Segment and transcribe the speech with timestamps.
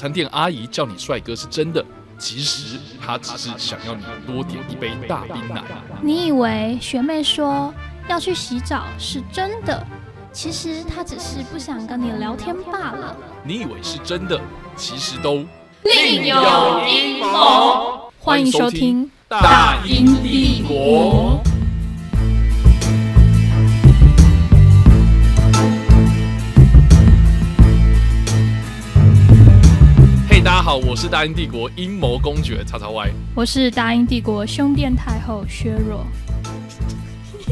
[0.00, 1.84] 餐店阿姨叫你帅哥是真的，
[2.18, 5.62] 其实她只是想要你多点一杯大冰奶。
[6.00, 7.70] 你以为学妹说
[8.08, 9.86] 要去洗澡是真的，
[10.32, 13.14] 其实她只是不想跟你聊天罢了。
[13.44, 14.40] 你以为是真的，
[14.74, 15.44] 其实都
[15.82, 18.10] 另有阴谋。
[18.18, 21.42] 欢迎收听《大英帝国》。
[30.70, 33.10] 好，我是大英帝国阴谋公爵叉叉 Y。
[33.34, 36.06] 我是大英帝国胸殿太后削弱。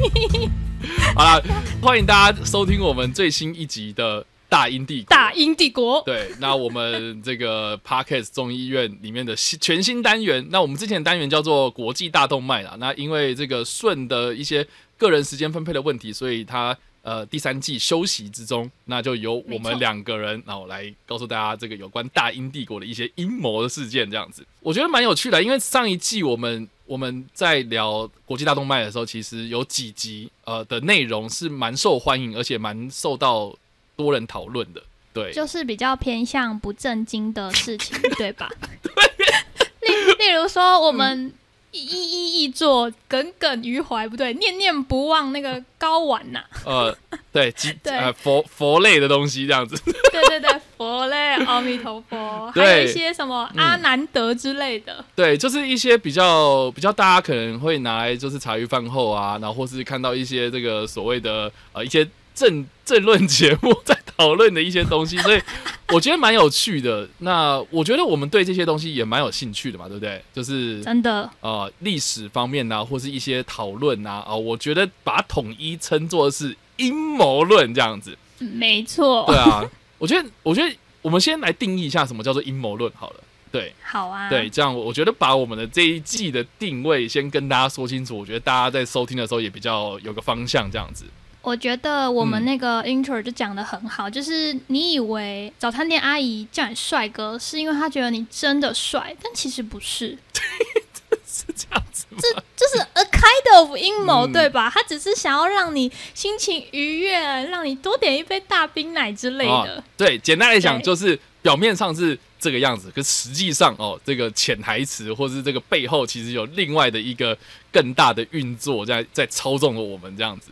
[1.17, 1.43] 好啦，
[1.83, 5.07] 欢迎大家收听我们最新一集的大英帝国。
[5.09, 12.77] 大英帝国，对，那我们这个 Parkes 众议院里面的新全新单元，那我们之前的单元叫做国际大动脉啦。
[12.79, 14.65] 那因为这个顺的一些
[14.97, 16.79] 个人时间分配的问题，所以他
[17.09, 25.43] 呃第三季休息之中，那就由我们两个人，然后来告诉大家这个有关大英帝国的一些阴谋的事件，这样子，我觉得蛮有趣的。
[25.43, 33.57] 因为上一季我们我们在聊国际大动脉的时候，其实有几集呃的内容是蛮受欢迎，而且蛮受到
[33.97, 34.83] 多人讨论的。
[35.15, 38.49] 对，就是比较偏向不正经的事情，对吧？
[39.81, 41.33] 例例如说，我们
[41.71, 46.97] 一一一做，耿耿于怀，不对，念念不忘那个睾丸呐、呃，
[47.33, 47.53] 对，
[47.83, 47.93] 对。
[47.93, 55.05] 呃佛佛类的东西这样子，对对对，佛类，阿弥陀佛，还有一些什么阿南德之类的。
[55.15, 62.07] 对，就是一些比较比较大家可能会拿来就是茶余饭后啊，然后或是看到一些这个所谓的呃一些
[62.39, 65.43] 政政论节目在讨论的一些东西， 所以
[65.89, 67.09] 我觉得蛮有趣的。
[67.19, 70.23] 那我觉得我们对这些东西也蛮有兴趣的嘛，对不对？
[70.33, 78.17] 就是真的，呃历史方面啊，或是一些讨论啊，啊、我觉得把它统一称作是阴谋论这样子。
[78.39, 79.25] 没错。
[79.27, 83.17] 对啊，我觉得，我觉得我们先来定义一下什么叫做阴谋论好了。
[83.51, 91.05] 对好啊，对，这样我我觉得把我们的这一季的定位先跟大家说清楚，我觉得大家在收听的时候也比较有个方向，这样子。
[91.49, 100.19] 我觉得我们嗯那个 intro 就讲的很好，就是你以为早餐店阿姨叫你帅哥，是因为她觉得你真的帅，但其实不是，
[101.27, 102.29] 是这样子这？
[102.55, 104.69] 就是 a kind of 阴谋，嗯对吧？
[104.69, 109.77] 他只是想要让你心情愉悦，让你多点一杯大冰奶之类的。
[109.79, 117.37] 哦对，简单来讲就是表面上是这个样子，可实际上哦，这个潜台词或是这个背后，其实有另外的一个
[117.73, 120.51] 更大的运作在在操纵着我们这样子。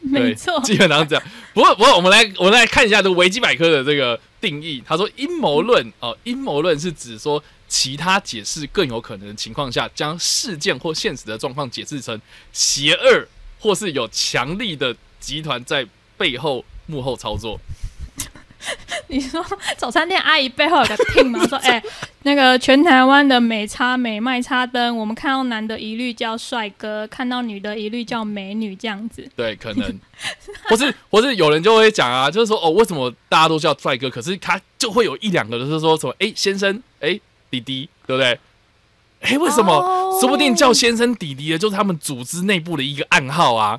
[0.12, 1.24] 对没错，基本上这样。
[1.52, 4.82] 不过，不过我们来我们来看一下这个维基百科的这个定义。
[4.86, 12.20] 他说，阴谋论 哦，阴谋论是指说其他解释更有可能的情况下，将事件或现实的状况解释成
[12.52, 13.26] 邪恶
[13.58, 17.60] 或是有强力的集团在背后幕后操作。
[19.08, 19.44] 你说
[19.76, 21.44] 早餐店阿姨背后有个 team 吗？
[21.48, 21.82] 说，哎、
[22.22, 29.28] 那个全台湾的美差美卖差灯，我们看到男的一律叫帅哥，看到女的一律叫美女，这样子。
[29.36, 30.00] 对，可能，
[30.68, 37.18] 或是或是有人就会讲啊，就是说哦，为什么大家都叫帅哥，可是他就会有一两个就是说什么，哎，先生，哎，
[37.50, 38.38] 弟弟，对不对？
[39.20, 39.72] 哎，为什么？
[39.72, 43.78] 哦说不定叫先生弟弟的，就是他们组织内部的一个暗号啊！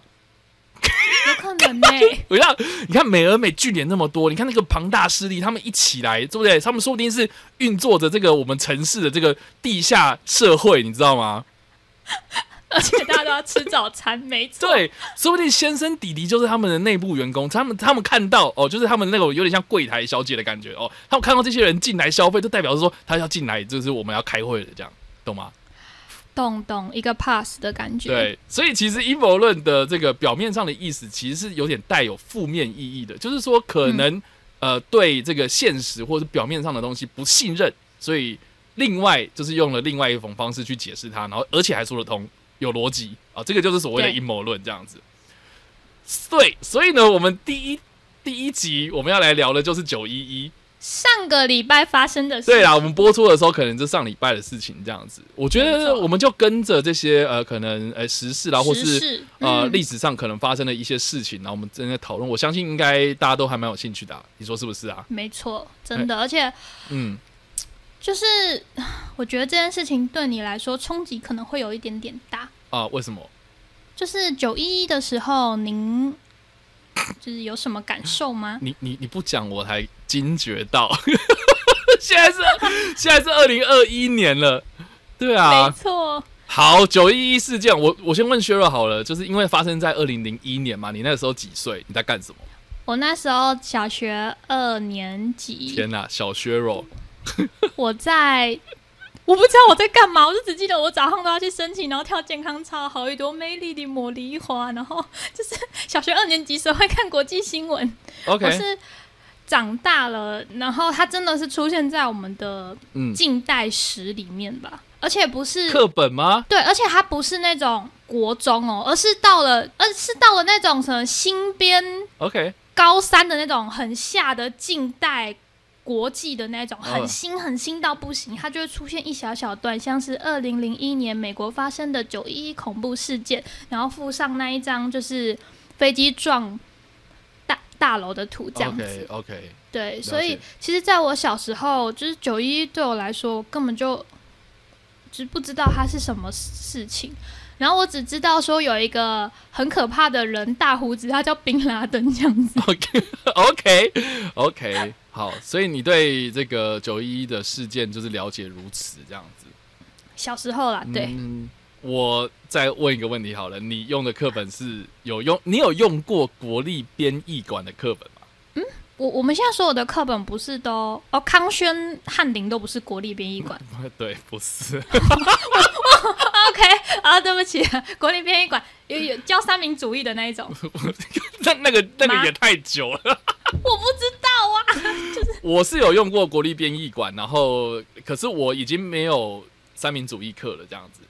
[1.27, 1.87] 有可能呢、
[2.29, 2.55] 我要
[2.87, 6.59] 你看美而美据点那么多，你看那个庞大势力，他们一起来，对不对？
[6.59, 11.45] 他们说不定是运作着这个我们城市的这个地下社会，你知道吗？
[12.71, 14.69] 而且大家都要吃早餐，没错。
[14.69, 24.93] 对，说不定先生弟弟就是他们的内部员工，他们他们看到哦，就是他们那种有点像柜台小姐的感觉哦，他们看到这些人进来消费，就代表是说他要进来，就是我们要开会的这样，
[25.25, 25.51] 懂吗？
[26.39, 34.21] 懂懂一个 pass 的感觉。，对，所以其实阴谋论的这个表面上的意思，其实是有点带有负面意义的，就是说可能、
[34.59, 37.69] 呃对这个现实或者表面上的东西不信任，
[37.99, 38.39] 所以
[38.75, 42.25] 另外就是用了另外一种方式去解释它，然后而且还说得通，
[42.59, 44.97] 有逻辑啊，这个就是所谓的阴谋论这样子。
[46.29, 47.79] 对，所以呢，我们第一
[48.23, 50.49] 第一集我们要来聊的就是九一一。
[50.79, 52.45] 上个礼拜发生的事。
[52.45, 55.21] 对啦，我们播出的时候可能就上礼拜的事情这样子。
[55.35, 62.29] 我觉得我们就跟着这些呃，可能呃时事啦，或是嗯呃历史上可能发生的一些事情，然后我们正在讨论。
[62.29, 65.05] 我相信应该大家都还蛮有兴趣的啊、你说是不是啊？
[65.09, 66.51] 没错，真的，而且
[66.89, 67.17] 嗯，
[67.99, 68.25] 就是
[69.17, 72.49] 我觉得这件事情对你来说冲击可能会有一点点大。
[72.69, 73.29] 啊，为什么？
[73.95, 76.15] 就是九一一的时候，您
[77.19, 78.57] 就是有什么感受吗？
[78.63, 80.89] 你你你不讲我才惊觉到，
[81.99, 82.37] 现在是
[82.95, 84.63] 现在是二零二一年了，
[85.17, 91.83] 对啊没，错，好，九一一事件，我我先问薛若好了，就是因为发生在二零零一年嘛，你那个时候几岁？
[91.87, 92.37] 你在干什么？
[92.85, 96.85] 我那时候小学二年级，天哪，小薛若，
[97.75, 98.59] 我在。
[99.29, 105.05] 我不知道我在干嘛，我就只记得我早上都要去申请，然后跳健康操，好一朵美丽的茉莉花，然后
[105.35, 105.55] 就是
[105.87, 107.95] 小学二年级时候会看国际新闻。
[108.25, 108.75] 我 OK，是
[109.45, 116.43] 长大了，然后它真的是出现在我们的嗯，近代史里面吧，而且不是课本吗？
[116.49, 121.83] 对，而且它不是那种国中哦，而是到了，而是到了那种什么新编
[122.17, 125.35] OK，高三的那种很下的近代
[125.89, 135.35] 国际的那种，很嗯新很新到不行，它就会出现一小小段，像是二零零一年美国发生的九一一恐怖事件，然后附上那一张就是
[135.79, 136.59] 飞机撞
[137.47, 138.83] 大大楼的图这样子。
[139.09, 144.05] OK OK，对，所以其实在我小时候，就是九一对我来说，我根本就
[145.11, 147.15] 只不知道它是什么事情。
[147.59, 152.59] 然后我只知道说有一个很可怕的人，大胡子，他叫宾拉登这样子。
[152.65, 153.03] OK
[153.35, 153.93] OK
[154.33, 159.45] OK，好，所以你对这个九一一的事件就是了解如此这样子。
[160.15, 161.49] 小时候啦，对，嗯，
[161.81, 165.39] 我再问一个问题好了，你用的课本是有用？
[165.43, 168.18] 你有用过国立编译馆的课本吗？
[168.99, 173.59] 我我们现在所有的课本不是都哦，康轩、翰林都不是国立编译馆。
[173.97, 174.77] 对，不是。
[176.49, 176.63] OK
[177.01, 177.63] 啊，对不起，
[177.97, 180.51] 国立编译馆有有教三民主义的那一种，
[181.45, 182.99] 那那个那个也太久了。
[183.63, 184.57] 我不知道啊。
[185.15, 189.45] 就是我是有用过国立编译馆，然后可是我已经没有
[189.75, 191.01] 三民主义课了，这样子。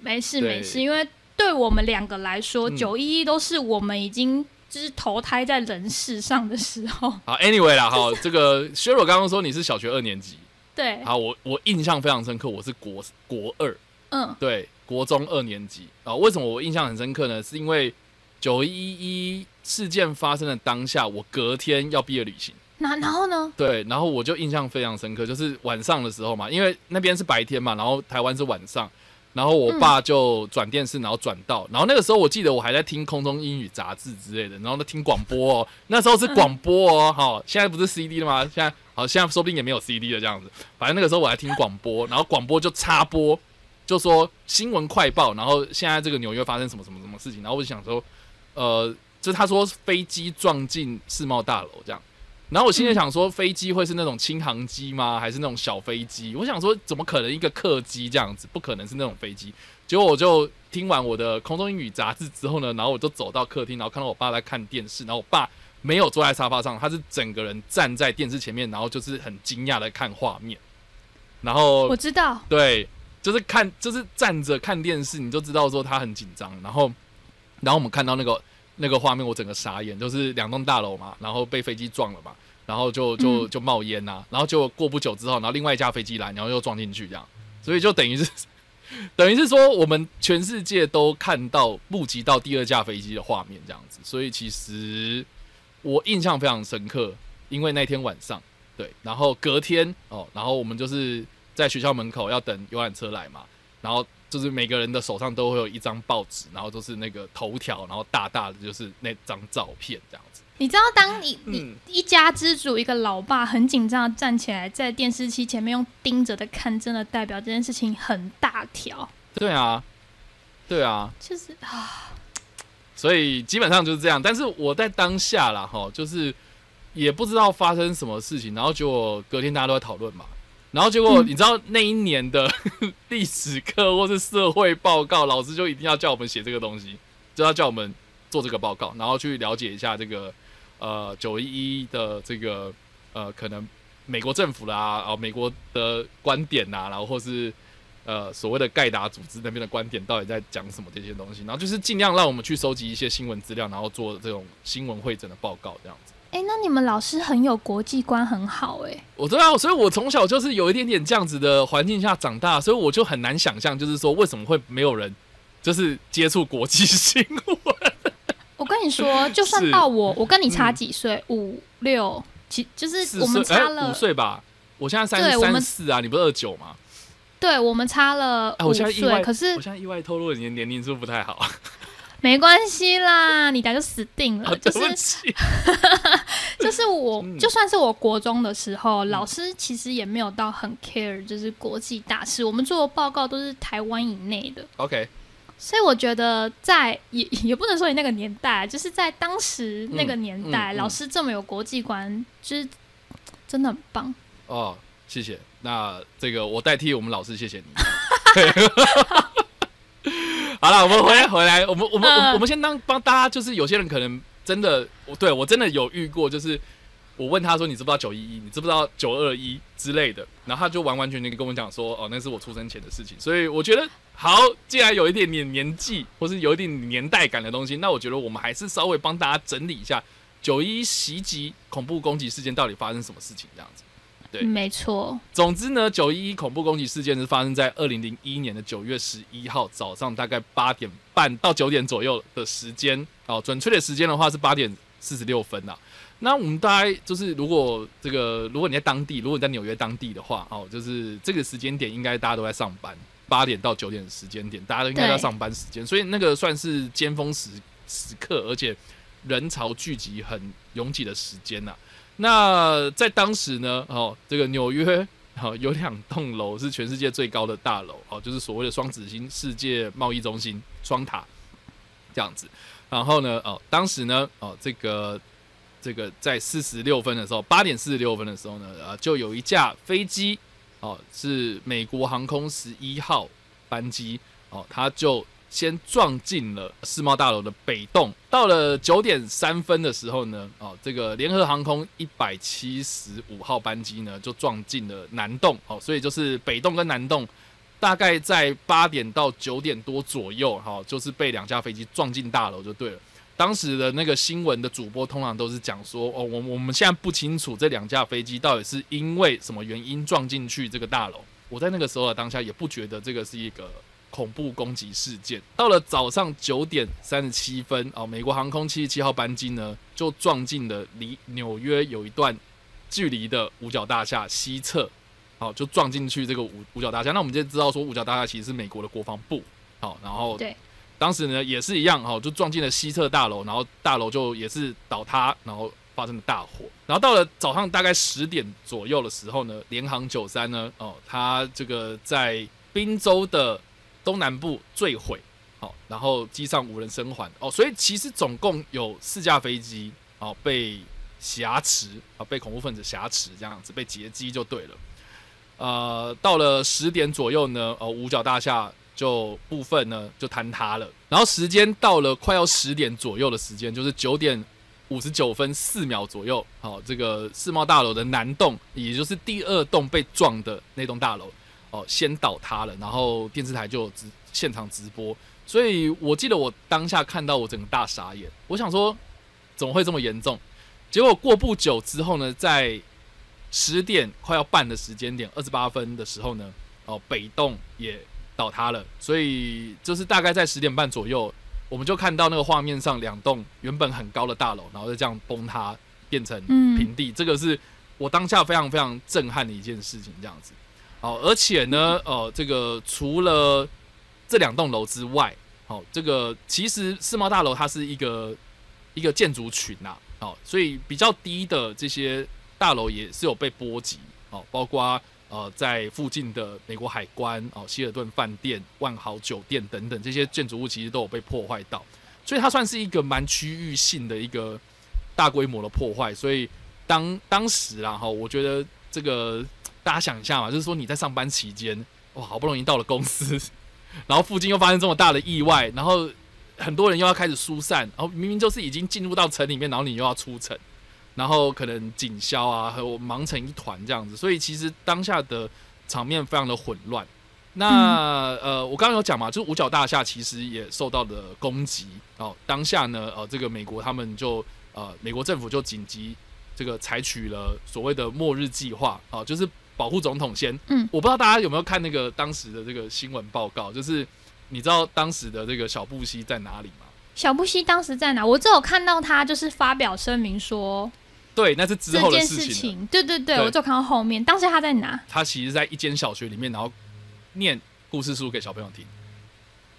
[0.00, 4.44] 没事没事，因为对我们两个来说，嗯九一一都是我们已经
[4.74, 7.08] 就是投胎在人世上的时候。
[7.24, 10.36] 好，Anyway 啦，好，这个薛若刚刚说你是小学二年级，
[10.74, 13.76] 对，好，我我印象非常深刻，我是国国二，
[14.08, 16.12] 嗯，对，国中二年级啊。
[16.16, 17.40] 为什么我印象很深刻呢？
[17.40, 17.94] 是因为
[18.40, 22.52] 九一一事件发生的当下，我隔天要毕业旅行。
[22.78, 23.52] 那然后呢？
[23.56, 28.90] 对，然后我就印象非常深刻，就是晚上的时候嘛，因为那边是白天嘛，然后台湾是晚上，
[29.34, 38.42] 然后我爸就转电视，然后转到，然后那个时候我记得我还在听空中英语杂志之类的，然后在听广播哦，那时候是广播哦， 好、现在不是 CD 了吗？
[38.54, 40.48] 现在好，现在说不定也没有 CD 了这样子，
[40.78, 43.38] 反正那个时候我还听广播，然后广播就插播，
[43.84, 48.02] 就说新闻快报，然后现在这个纽约发生什么什么什么事情，然后我就想说，
[48.54, 52.00] 呃，就是他说飞机撞进世贸大楼这样。
[52.50, 55.18] 然后我心里想说，飞机会是那种轻航机吗？
[55.18, 56.36] 还是那种小飞机？
[56.36, 58.46] 我想说，怎么可能一个客机这样子？
[58.52, 59.52] 不可能是那种飞机。
[59.86, 65.48] 结果我就听完我的空中英语杂志之后呢，然后我就走到客厅，然后看到我爸在看电视，然后我爸
[65.82, 70.58] 没有坐在沙发上，他是整个人站在电视前面，然后就是很惊讶的看画面。
[71.42, 72.88] 然后我知道，对，
[73.20, 76.50] 就是看，就是站着看电视，你就知道说他很紧张。
[76.62, 76.90] 然后，
[77.60, 78.40] 然后我们看到那个
[78.76, 82.32] 那个画面，我整个傻眼，就是两栋大楼嘛，然后被飞机撞了嘛，
[82.66, 83.50] 然后就就嗯。
[83.50, 87.24] 就冒烟呐、然后就过不久之后，然后另外一架飞机来，然后又撞进去这样，
[87.62, 88.28] 所以就等于是
[89.14, 95.24] 等于是说，我们全世界都看到目击到第二架飞机的画面这样子，所以其实
[95.82, 97.14] 我印象非常深刻，
[97.48, 98.42] 因为那天晚上
[98.76, 103.44] 对，然后隔天哦，然后我们就是在学校门口要等游览车来嘛，
[103.80, 104.04] 然后
[104.34, 110.42] 就是每个人的手上都会有一张报纸，然后都是那个头条，然后大大的就是那张照片这样子。
[110.58, 119.08] 你知道，当你你嗯一家之主一个老爸很紧张的站起来，在电视机前面用盯着的看，真的代表这件事情很大条。
[119.34, 119.80] 对啊，
[120.68, 122.12] 对啊，就是啊，
[122.96, 124.20] 所以基本上就是这样。
[124.20, 126.34] 但是我在当下啦，哈，就是
[126.92, 130.24] 也不知道发生什么事情，然后结果隔天大家都在讨论嘛。
[130.74, 132.52] 然后结果嗯你知道那一年的
[133.08, 136.96] 历史课或是社会报告，老师就一定要叫我们写这个东西，
[137.32, 137.94] 就要叫我们
[138.28, 140.34] 做这个报告，然后去了解一下这个
[140.80, 141.44] 呃九一
[141.82, 142.74] 一的这个
[143.12, 143.66] 呃可能
[144.06, 144.76] 美国政府啦，
[145.06, 147.52] 啊美国的观点呐，然后或是
[148.04, 156.13] 呃所谓的盖达组织那边的观点到底在讲什么这些东西，然后就是尽量让我们去收集一些新闻资料，然后做这种新闻会诊的报告这样子。
[156.34, 165.14] 哎、那你们老师很有国际观，很好哎、我知道，所以我从小就是有一点点这样子的环境下长大，所以我就很难想象，就是说为什么会没有人
[165.62, 167.56] 就是接触国际新闻。
[168.56, 174.42] 我跟你说，就算到我，我跟你差几岁，五六，其就是我们差了，五岁吧，
[174.78, 176.74] 我现在三三四啊，你不是二九吗？
[177.38, 181.46] 对我们差了哎，五我现在意外，岁，可是我现在意外透露你的年龄是不是不太好？
[182.24, 184.48] 没关系啦，你打就死定了。
[184.48, 185.34] 啊，就是，
[186.58, 194.64] 就是我， 嗯就算是我国中的时候，老师其实也没有到很 care，就是国际大事，我们做的报告都是台湾以内的。
[194.78, 195.06] OK，
[195.58, 202.66] 所以我觉得在也 也不能说你那个年代，就是在当时那个年代，嗯嗯嗯老师这么有国际观，就是
[203.46, 204.14] 真的很棒。
[204.46, 204.74] 哦，
[205.06, 205.38] 谢谢。
[205.60, 207.64] 那这个我代替我们老师谢谢你。
[210.60, 216.58] 好了，我们回来回来，我们我们我们嗯我们先当帮大家，就是有些人可能真的，我对我真的有遇过，就是
[217.16, 223.18] 我问他说你知不知道九一一，你知不知道九二一之类的，然后他就完完全全地跟我讲说，哦，那是我出生前的事情。
[223.18, 230.02] 所以我觉得好，既然有一点点年纪或是有一点年代感的东西，那我觉得我们还是稍微帮大家整理一下
[230.42, 233.82] 九一袭击恐怖攻击事件到底发生什么事情这样子。
[234.34, 243.40] 对没错，总之呢，九一一恐怖攻击事件是发生在二零零一年的九月十一号早上，大概八点半到九点左右的时间哦。
[243.40, 245.76] 准确的时间的话是八点四十六分呐。
[246.18, 252.96] 那我们大概就是，如果这个，如果你在当地，如果你在纽约当地的话，哦，就是这个时间点应该大家都在上班，
[253.28, 257.50] 八点到九点的时间点，大家都应该在上班时间，所以那个算是尖峰时
[257.86, 258.74] 时刻，而且
[259.26, 260.40] 人潮聚集很
[260.72, 261.74] 拥挤的时间呐、
[262.16, 265.06] 那在当时呢，哦，这个纽约
[265.36, 271.24] 好、有两栋楼是全世界最高的大楼，哦，就是所谓的双子星世界贸易中心双塔
[272.14, 272.46] 这样子。
[272.88, 275.20] 然后呢，哦，当时呢，哦，这个
[275.82, 280.38] 这个在四十六分的时候，八点四十六分的时候呢，啊，就有一架飞机，
[280.78, 283.28] 哦，是美国航空十一号
[283.68, 288.12] 班机，哦，它就先撞进了世贸大楼的北栋。
[288.28, 295.56] 到了九点三分的时候呢，哦，这个联合航空一百七十五号班机呢就撞进了南栋。
[295.68, 297.26] 哦，所以就是北栋跟南栋
[297.78, 302.98] 大概在八点到九点多左右，哈、就是被两架飞机撞进大楼就对了。
[303.36, 311.20] 当时的那个新闻的主播通常都是讲说，哦，我我们现在不清楚这两架飞机到底是因为什么原因撞进去这个大楼。
[311.48, 313.70] 我在那个时候的当下也不觉得这个是一个
[314.14, 315.42] 恐怖攻击事件。
[315.56, 322.36] 到了早上九点三十七分，哦，美国航空七十七号班机呢就撞进了离纽约有一段
[322.88, 324.88] 距离的五角大厦西侧，
[325.40, 327.10] 好、就撞进去这个五五角大厦。
[327.10, 329.42] 那我们就知道说五角大厦其实是美国的国防部，
[329.80, 330.54] 好、然后对
[330.96, 336.64] 当时呢也是一样，哦，就撞进了西侧大楼，然后大楼就也是倒塌，然后发生了大火。
[336.86, 343.60] 然后到了早上大概十点左右的时候呢，联航九三呢，哦，它这个在宾州的
[344.04, 345.18] 东南部坠毁，
[345.58, 350.78] 好、然后机上无人生还，哦，所以其实总共有四架飞机，哦，被
[351.18, 354.76] 挟持，啊、被恐怖分子挟持，这样子被劫机就对了。
[355.56, 360.88] 呃，到了十点左右呢，呃，五角大厦就部分呢就坍塌了。
[361.08, 364.44] 然后时间到了快要十点左右的时间，就是九点
[364.88, 371.30] 五十九分四秒左右，好、这个世贸大楼的南栋，也就是第二栋被撞的那栋大楼，
[371.74, 375.16] 哦，先倒塌了，然后电视台就直现场直播。
[375.44, 378.96] 所以我记得我当下看到我整个大傻眼，我想说
[379.56, 380.38] 怎么会这么严重？
[380.88, 382.80] 结果过不久之后呢，在
[383.50, 386.54] 十点快要半的时间点，二十八分的时候呢，
[386.86, 387.98] 哦，北栋也
[388.36, 391.34] 倒塌了，所以就是大概在十点半左右，
[391.68, 395.76] 我们就看到那个画面上两栋原本很高的大楼，然后就这样崩塌，
[396.08, 397.10] 变成嗯平地。
[397.10, 397.58] 这个是
[397.98, 400.52] 我当下非常非常震撼的一件事情，这样子。
[401.04, 403.68] 好，而且呢，呃，这个除了
[404.26, 408.34] 这两栋楼之外，好、这个其实世贸大楼它是一个
[408.94, 413.98] 一个建筑群呐、好、所以比较低的这些大楼也是有被波及，
[414.30, 421.84] 哦，包括呃在附近的美国海关、哦希尔顿饭店、万豪酒店等等这些建筑物，其实都有被破坏到，
[422.24, 424.58] 所以它算是一个蛮区域性的一个
[425.14, 426.14] 大规模的破坏。
[426.14, 426.48] 所以
[426.86, 429.44] 当当时啦哈，我觉得这个
[429.84, 433.38] 大家想一下嘛，就是说你在上班期间，哇，好不容易到了公司，
[434.08, 436.10] 然后附近又发生这么大的意外，然后
[436.58, 440.58] 很多人又要开始疏散，然后明明就是已经进入到城里面，然后你又要出城，
[441.14, 445.48] 然后可能警消啊，还有忙成一团这样子，所以其实当下的
[445.86, 447.06] 场面非常的混乱。
[447.56, 451.86] 那、呃，我刚刚有讲嘛，就是五角大厦其实也受到了攻击
[452.16, 452.34] 哦。
[452.46, 456.16] 当下呢，呃，这个美国他们就呃，美国政府就紧急
[456.56, 460.58] 这个采取了所谓的末日计划啊，就是保护总统先。
[460.68, 464.06] 嗯，我不知道大家有没有看那个当时的这个新闻报告，就是
[464.48, 466.86] 你知道当时的这个小布希在哪里吗？
[467.14, 468.26] 小布希当时在哪？
[468.26, 470.90] 我只有看到他就是发表声明说
[471.34, 472.46] 对，那是之后的事情了。
[472.46, 474.22] 事情，对对对，对我就看到后面。
[474.24, 475.00] 当时他在哪？
[475.08, 476.72] 他其实在一间小学里面，然后
[477.34, 478.84] 念故事书给小朋友听。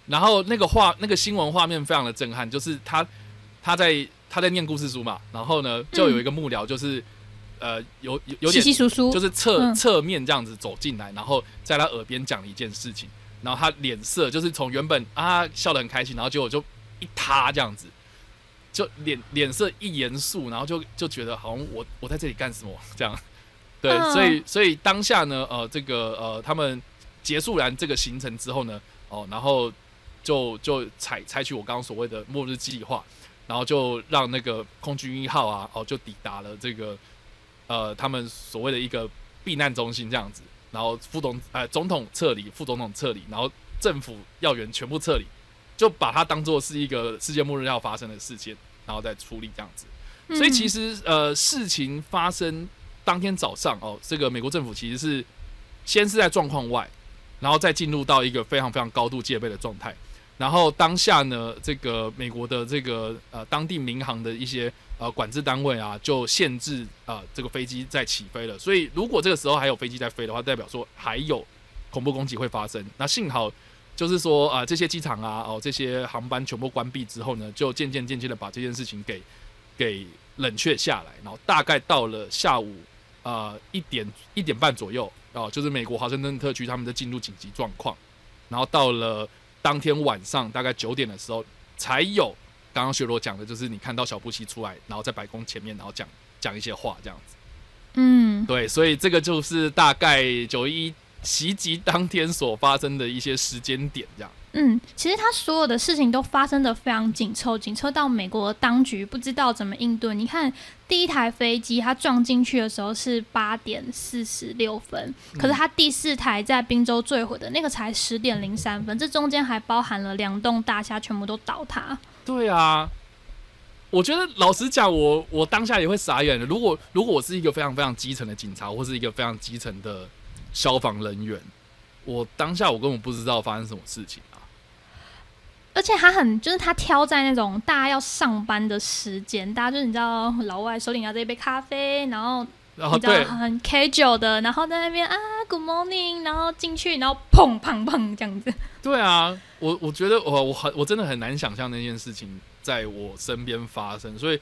[0.06, 3.06] 然后那个画，那个新闻画面非常的震撼，就是他
[3.62, 7.02] 他在他在念故事书嘛，然后呢，就有一个幕僚，就是、
[7.58, 9.74] 呃有有有稀点稀疏疏，就是侧、嗯。
[9.74, 13.08] 侧面这样子走进来，然后在他耳边讲了一件事情，
[13.42, 16.62] 然后他脸色就是从原本啊笑得很开心，然后结果就
[17.00, 17.86] 一塌这样子，
[18.72, 23.18] 就脸脸色一严肃，然后就就觉得好像我我在这里干什么这样，
[23.80, 24.12] 对，嗯。
[24.12, 26.80] 所以所以当下呢，呃，这个呃他们
[27.22, 29.72] 结束完这个行程之后呢，哦，然后
[30.22, 33.04] 就就采采取我刚刚所谓的末日计划，
[33.46, 36.96] 然后就让那个空军一号啊，哦，就抵达了这个
[37.66, 39.08] 呃他们所谓的一个
[39.44, 40.42] 避难中心这样子，
[40.72, 45.24] 然后副总呃总统撤离，副总统撤离，然后政府要员全部撤离，
[45.76, 48.56] 就把它当做是一个世界末日要发生的事件，
[48.86, 49.86] 然后再处理这样子。
[50.36, 52.68] 所以其实实呃事情发生
[53.04, 55.24] 当天早上哦，这个美国政府其实是
[55.84, 56.88] 先是在状况外，
[57.38, 59.94] 然后再进入到一个非常非常高度戒备的状态。
[60.36, 68.58] 然后当下呢，这个美国的这个呃当地民航的一些呃管制单位啊，就限制啊、这个飞机在起飞了。
[68.58, 71.44] 所以如果这个时候还有飞机在飞的话，代表说还有
[71.90, 72.84] 恐怖攻击会发生。
[72.98, 73.52] 那幸好
[73.94, 79.22] 就是说啊、这些机场啊哦这些航班全部关闭之后呢，就渐渐渐渐的把这件事情给
[79.76, 81.12] 给冷却下来。
[81.22, 82.74] 然后大概到了下午
[83.22, 87.94] 呃一点一点半左右哦、就是美国华盛顿特区他们在进入紧急状况。
[88.48, 89.28] 然后到了
[89.60, 91.44] 当天晚上大概九点的时候，
[91.76, 92.34] 才有
[92.76, 96.06] 刚刚雪罗讲的，就是你看到小布希出来，然后在白宫前面，然后讲
[96.38, 97.34] 讲一些话这样子。
[97.94, 100.92] 嗯，对，所以这个就是大概九一
[101.22, 104.30] 袭击当天所发生的一些时间点这样。
[104.52, 110.14] 嗯，其实他所有的事情都发生的非常紧凑，紧凑到美国当局不知道怎么应对。
[110.14, 110.52] 你看，
[110.86, 121.96] 第一台飞机它撞进去的时候是八点四十六分，可是它第四台在宾州坠毁的那个才十点零三分，这中间还包含了两栋大厦全部都倒塌。
[122.26, 122.90] 对啊，
[123.90, 126.44] 我觉得老实讲，我我当下也会傻眼的。
[126.44, 130.08] 如果如果我是一个非常非常基层的警察，或是一个非常基层的
[130.52, 131.40] 消防人员，
[132.04, 134.42] 我当下我根本不知道发生什么事情啊。
[135.72, 142.44] 而且他很，就是他挑在那种大家要上班的时间，大家就是你知道老外手里拿着一杯咖啡，然后
[142.76, 145.16] 然后很 casual 的，然后在那边啊
[145.48, 148.52] good morning，然后进去，然后砰砰砰这样子。
[148.82, 154.40] 对啊，我我觉得我我很我真的很难想象那件事情在我身边发生，所以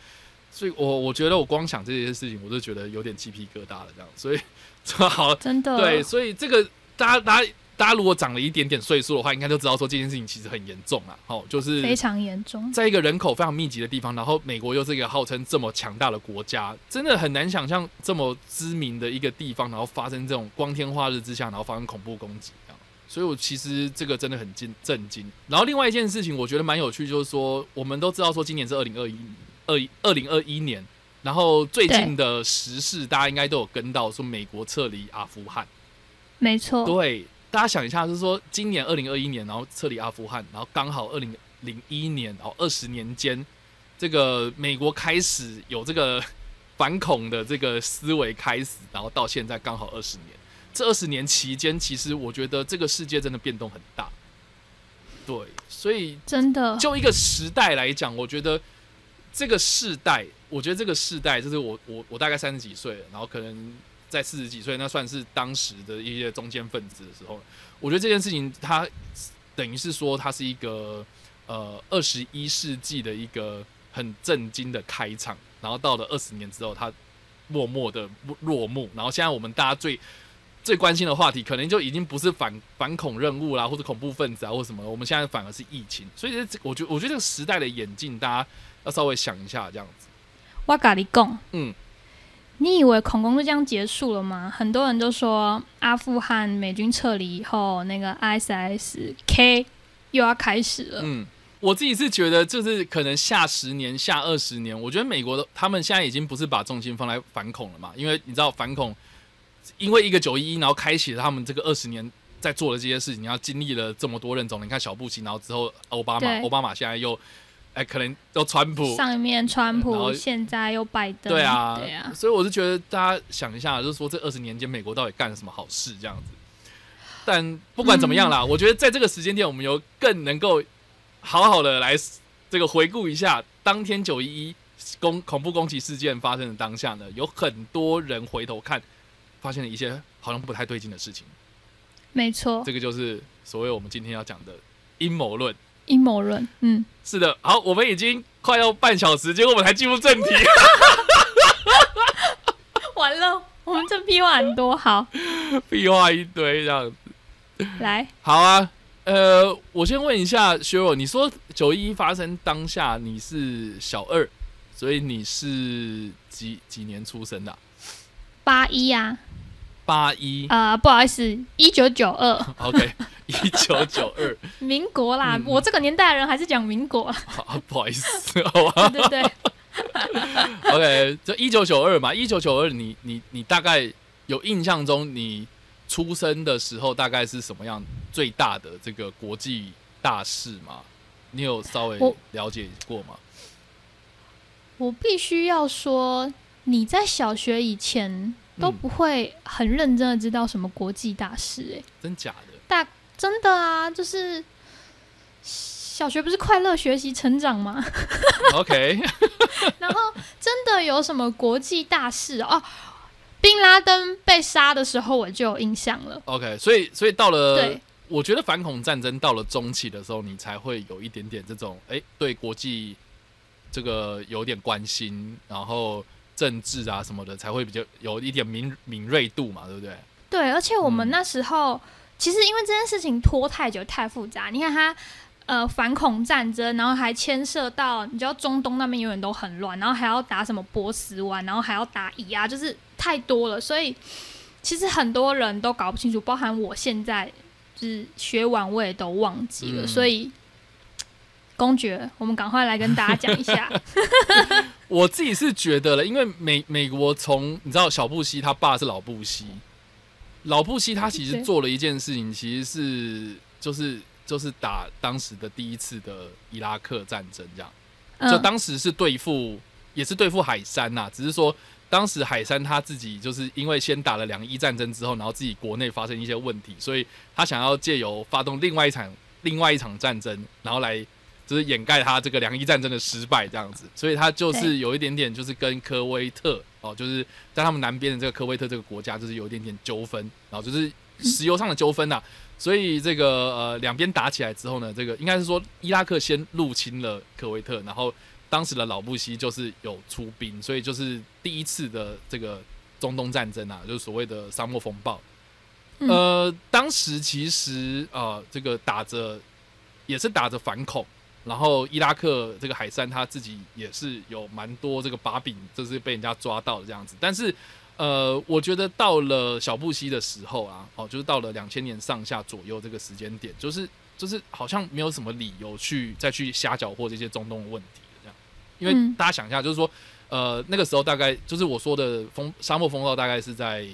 [0.51, 4.41] 所以我我觉得我光想这些事情，我就觉得有点鸡皮疙瘩了这样，所以
[5.09, 6.67] 好真的，对，所以这个
[6.97, 12.73] 大家大家大家如果长了一点点岁数的话，应该就知道说这件事情其实很严重啊，哦，就是非常严重。
[12.73, 22.79] 在一个人口非常密集的地方，然后美国又是一个号称这么强大的国家，真的很难想象这么知名的一个地方，然后发生这种光天化日之下，然后发生恐怖攻击这样。
[23.09, 25.31] 所以我其实这个真的很惊震惊。
[25.47, 29.17] 然后另外一件事情，我觉得蛮有趣，就是说我们都知道说今年是二零二一
[29.67, 30.85] 二二零二一年，
[31.23, 35.67] 然后最近的时事大家应该都有跟到，说美国撤离阿富汗。
[36.39, 43.47] 没错，对，大家想一下，就是说今年二零二一年，然后撤离阿富汗，然后刚好二零零一年，然后二十年间，
[43.97, 46.21] 这个美国开始有这个
[46.77, 50.31] 反恐的这个思维开始，然后到现在刚好二十年。
[50.73, 54.09] 这二十年期间，其实我觉得这个世界真的变动很大。
[55.25, 55.37] 对，
[55.69, 58.61] 所以真的，就一个时代来讲，我觉得
[59.33, 63.73] 这个世代，我觉得这个世代就是我我我大概三十几岁了，然后可能
[64.15, 67.41] 在四十几岁，那算是当时的一些中间分子的时候，
[67.81, 68.87] 我觉得这件事情它
[69.57, 71.05] 等于是说它是一个
[71.47, 76.93] 呃二十一世纪的一个很震惊的开场，然后到了二十年之后，它
[77.49, 78.09] 默默的
[78.41, 79.99] 落幕，然后现在我们大家最
[80.63, 86.09] 最关心的话题，可能就已经不是反反恐任务啦，或者恐怖分子啊，或什么，我们现在反而是疫情。
[86.17, 88.49] 所以这，我觉我觉得这个时代的演进，大家
[88.85, 90.07] 要稍微想一下，这样子。
[90.65, 91.75] 我跟你讲，嗯，
[92.59, 94.53] 你以为恐攻就这样结束了吗？
[94.55, 99.67] 很多人都说阿富汗美军撤离以后，那个 ISIS-K
[100.13, 101.01] 又要开始了。
[101.03, 101.27] 嗯，
[101.59, 108.95] 我自己是觉得，就是可能下十年、下二十年，我觉得美国的他们现在已经不是把重心放在反恐了嘛，因为你知道反恐，
[109.79, 112.09] 因为一个九一一，然后开启了他们这个二十年
[112.41, 117.19] 在做的这些事情，然后经历了这么多任总，你看小布希，然后之后奥巴马，奥巴马现在又
[117.75, 126.23] 哎，可能都川普，上面川普，现在又拜登，对啊，对啊，所以我是觉得大家想一下，就是说这二十年间美国到底干了什么好事这样子。
[127.25, 130.63] 但不管怎么样啦，嗯我觉得在这个时间点，我们有更能够
[131.21, 131.97] 好好的来
[132.49, 134.55] 这个回顾一下当天九一一
[135.01, 138.81] 攻恐怖攻击事件发生的当下呢，有很多人回头看，
[139.41, 141.27] 发现了一些好像不太对劲的事情。
[142.13, 144.53] 没错，这个就是所谓我们今天要讲的
[144.99, 145.53] 阴谋论。
[145.87, 150.29] 阴谋论，嗯，是的，好，我们已经快要半小时，结果我们才进入正题。
[152.97, 155.07] 完了，我们这屁话很多，好，
[155.69, 157.67] 屁话一堆这样子。
[157.81, 158.71] 来，好啊，
[159.05, 164.29] 呃，我先问一下薛若，你说九一一发生当下你是小二，
[164.75, 167.59] 所以你是几几年出生的啊、
[168.43, 169.17] 八一啊，
[169.85, 170.47] 八一。
[170.49, 172.93] 啊，不好意思，一九九二，，OK，
[173.27, 178.89] 一九九二， 民国啦，嗯我这个年代的人还是讲民国，好， 不好意思，好吧。
[178.89, 179.33] 对对对，，
[180.73, 183.91] OK，就一九九二嘛，一九九二，你你你大概
[184.27, 185.47] 有印象中你
[185.89, 190.81] 出生的时候大概是什么样最大的这个国际大事吗？
[191.33, 193.17] 你有稍微我了解过吗？
[194.79, 196.33] 我必须要说，
[196.65, 202.59] 你在小学以前都嗯不会很认真的知道什么国际大事、欸，真假的？
[202.67, 202.87] 大
[203.17, 204.43] 真的啊，就是
[205.43, 207.85] 小学不是快乐学习成长吗？
[208.55, 209.01] OK，
[209.79, 212.63] 然后真的有什么国际大事哦？
[213.41, 216.21] 宾拉登被杀的时候我就有印象了。
[216.25, 222.97] OK，所以所以到了对，我觉得反恐战争到了中期的时候，你才会有一点点这种哎、对国际
[223.71, 226.03] 这个有点关心，然后
[226.37, 229.97] 政治啊什么的才会比较有一点敏敏锐度嘛，对不对？
[230.31, 231.81] 对，而且我们嗯那时候、
[232.19, 234.97] 其实因为这件事情拖太久太复杂，你看他
[235.47, 243.95] 呃反恐战争，然后还牵涉到你知道中东那边永远都很乱，然后还要打什么波斯湾，然后还要打以啊，就是太多了，所以
[244.63, 247.31] 其实很多人都搞不清楚，包含我现在
[247.77, 250.31] 就是学完我也都忘记了，嗯所以。
[251.65, 253.73] 公爵，我们赶快来跟大家讲一下。
[254.89, 259.47] 我自己是觉得了，因为美美国从你知道小布希他爸是老布希，
[260.43, 268.31] 老布希他其实做了一件事情，其实是就是就是打当时的第一次的伊拉克战争这样。
[268.31, 269.59] 就，当时是对付，
[269.95, 271.55] 也是对付海山呐、只是说
[271.89, 279.11] 当时海山他自己就是因为先打了两伊战争之后，然后自己国内发生一些问题，所以他想要借由发动另外一场
[279.43, 281.05] 另外一场战争，然后来
[281.47, 292.23] 就是掩盖他这个两伊战争的失败这样子，所以他就是有一点点就是跟科威特哦，就是在他们南边的这个科威特这个国家就是有一点点纠纷，然后就是石油上的纠纷呐、
[292.59, 298.13] 所以这个呃两边打起来之后呢，这个应该是说伊拉克先入侵了科威特，然后
[298.49, 302.61] 当时的老布希就是有出兵，所以就是第一次的这个
[303.01, 305.21] 中东战争啊，就是所谓的沙漠风暴。
[305.99, 306.09] 嗯。
[306.09, 309.39] 呃，当时其实呃这个打着
[310.07, 311.05] 也是打着反恐，
[311.45, 317.55] 然后伊拉克这个海山他自己也是有蛮多这个把柄，就是被人家抓到的这样子，但是。
[317.97, 328.35] 呃，我觉得到了小布希的时候啊，哦，就是到了两千年上下左右这个时间点，就是就是好像没有什么理由去再去瞎搅和这些中东的问题这样，
[328.81, 329.89] 因为大家想一下，就是说，
[330.29, 333.87] 呃，那个时候大概就是我说的风沙漠风暴，大概是在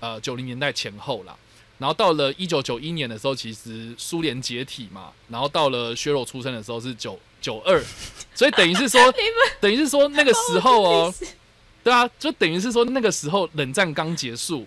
[0.00, 1.34] 呃九零年代前后啦。
[1.78, 7.82] 然后到了一九九一年的时候，其实苏联解体嘛，然后到了薛肉出生的时候是九九二，
[8.34, 9.00] 所以等于是说，
[9.60, 11.14] 等于是说那个时候哦，
[11.84, 14.66] 对啊，就等于是说那个时候冷战刚结束，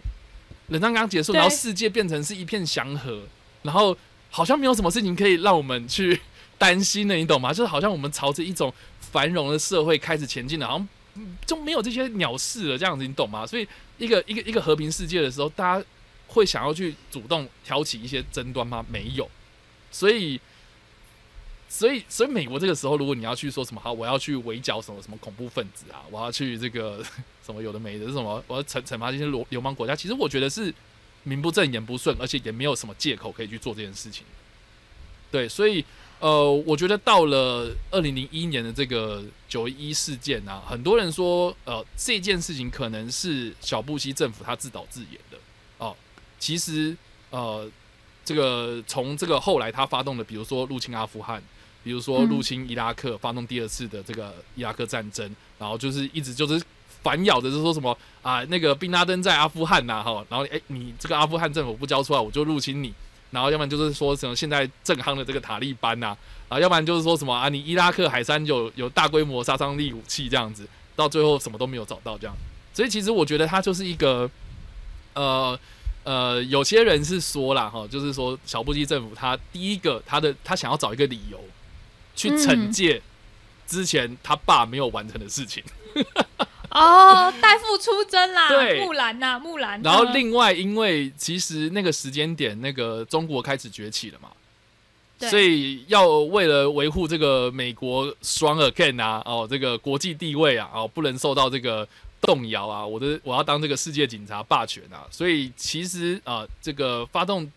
[0.67, 3.21] 冷战刚结束，然后世界变成是一片祥和，
[3.63, 3.97] 然后
[4.29, 6.19] 好像没有什么事情可以让我们去
[6.57, 7.51] 担心的，你懂吗？
[7.51, 13.47] 就是好像我们朝着一种繁荣的社会开始前进了，好像嗯就没有这些鸟事了，这样子，你懂吗？
[13.47, 13.67] 所以
[13.97, 15.85] 一个一个一个和平世界的时候，大家
[16.29, 18.85] 会想要去主动挑起一些争端吗？
[18.89, 19.29] 没有，
[19.91, 20.39] 所以。
[21.71, 27.05] 所以，所以美国这个时候，如果你要去说什么好，我要去围剿什么什么恐怖分子啊，我要去这个
[27.45, 30.73] 什么有的没的，什么我要惩惩罚这些流流氓国家，其实我觉得是
[31.21, 34.25] 名不正言不顺，而且也没有什么借口可以去做这件事情。
[35.29, 35.85] 对，所以
[36.19, 45.37] 呃，我觉得到了二零零一年的这个九一事件啊，很多人说呃这件事情可能是小布希政府他自导自演的、
[46.39, 46.95] 其实
[47.29, 47.69] 呃
[48.25, 51.41] 这个从这个后来他发动的，比如说入侵阿富汗。
[51.81, 56.61] 比如说嗯入侵伊拉克，发动第二次的这个伊拉克战争，然后就是一直就是
[57.01, 62.93] 反咬着，就说什么啊，那个宾拉登在阿富汗呐、哈，然后哎、你这个阿富汗政府不交出来，我就入侵你，
[63.31, 66.15] 然后要不然就是说什么现在正夯的这个塔利班呐、
[66.49, 72.35] 啊，要不然就是说什么啊，你伊拉克海山有有大规模杀伤力武器这样子，到最后什么都没有找到这样。
[72.73, 74.29] 所以其实我觉得他就是一个，
[75.13, 75.57] 呃
[76.09, 81.39] 呃，有些人是说啦哈，就是说小布希政府他第一个他的他想要找一个理由
[82.15, 82.99] 去惩嗯戒
[83.67, 85.63] 之前他爸没有完成的事情。
[86.71, 89.79] 哦，代父出征啦， 对木兰呐，木兰。
[89.83, 94.29] 然后嗯另外，因为其实那个时间点，那个中国开始崛起了嘛，
[95.29, 101.87] 所以要为了维护这个美国 strong again 啊，哦，这个国际地位啊，哦，不能受到这个
[102.29, 107.49] 动摇啊，我的我要当这个世界警察霸权啊，所以其实啊、这个发动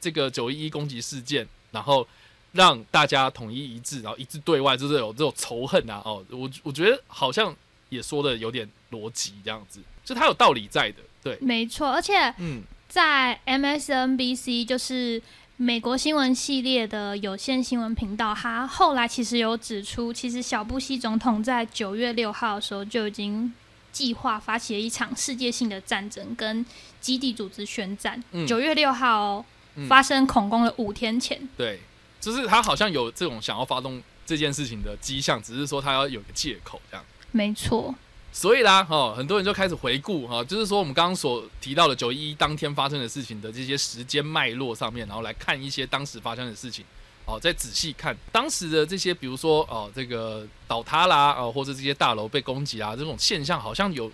[0.00, 2.06] 这个九一一攻击事件，然后
[2.52, 7.54] 让大家统一一致，然后一致对外，就是有这种仇恨啊，哦，我我觉得好像
[7.90, 12.62] 也说的有点逻辑这样子，就它有道理在的，对，没错，而且嗯。
[12.86, 15.20] 在 MSNBC 就是
[15.56, 23.52] 美国新闻系列的有线新闻频道，他后来其实有指出，其实小布希总统在九月六号的时候就已经
[23.94, 26.66] 计划发起了一场世界性的战争，跟
[27.00, 28.22] 基地组织宣战。
[28.32, 28.46] 嗯。
[28.46, 29.44] 九、月六号、哦
[29.76, 29.88] 嗯。
[29.88, 31.80] 发生恐攻的五天前，对，
[32.20, 37.04] 就是他好像有这种想要发动这件事情的迹象，只是说他要有个借口这样。
[37.32, 37.92] 没错，
[38.32, 46.84] 所以啦，哦、很多人就开始回顾哈、就是说我们刚刚所提到的九一一当天发生的事情的这些时间脉络上面，然后来看一些当时发生的事情，
[47.26, 54.10] 哦，再仔细看当时的这些，比如说哦，这个倒塌啦，哦，或者这些大楼被攻击啊，这种现象好像有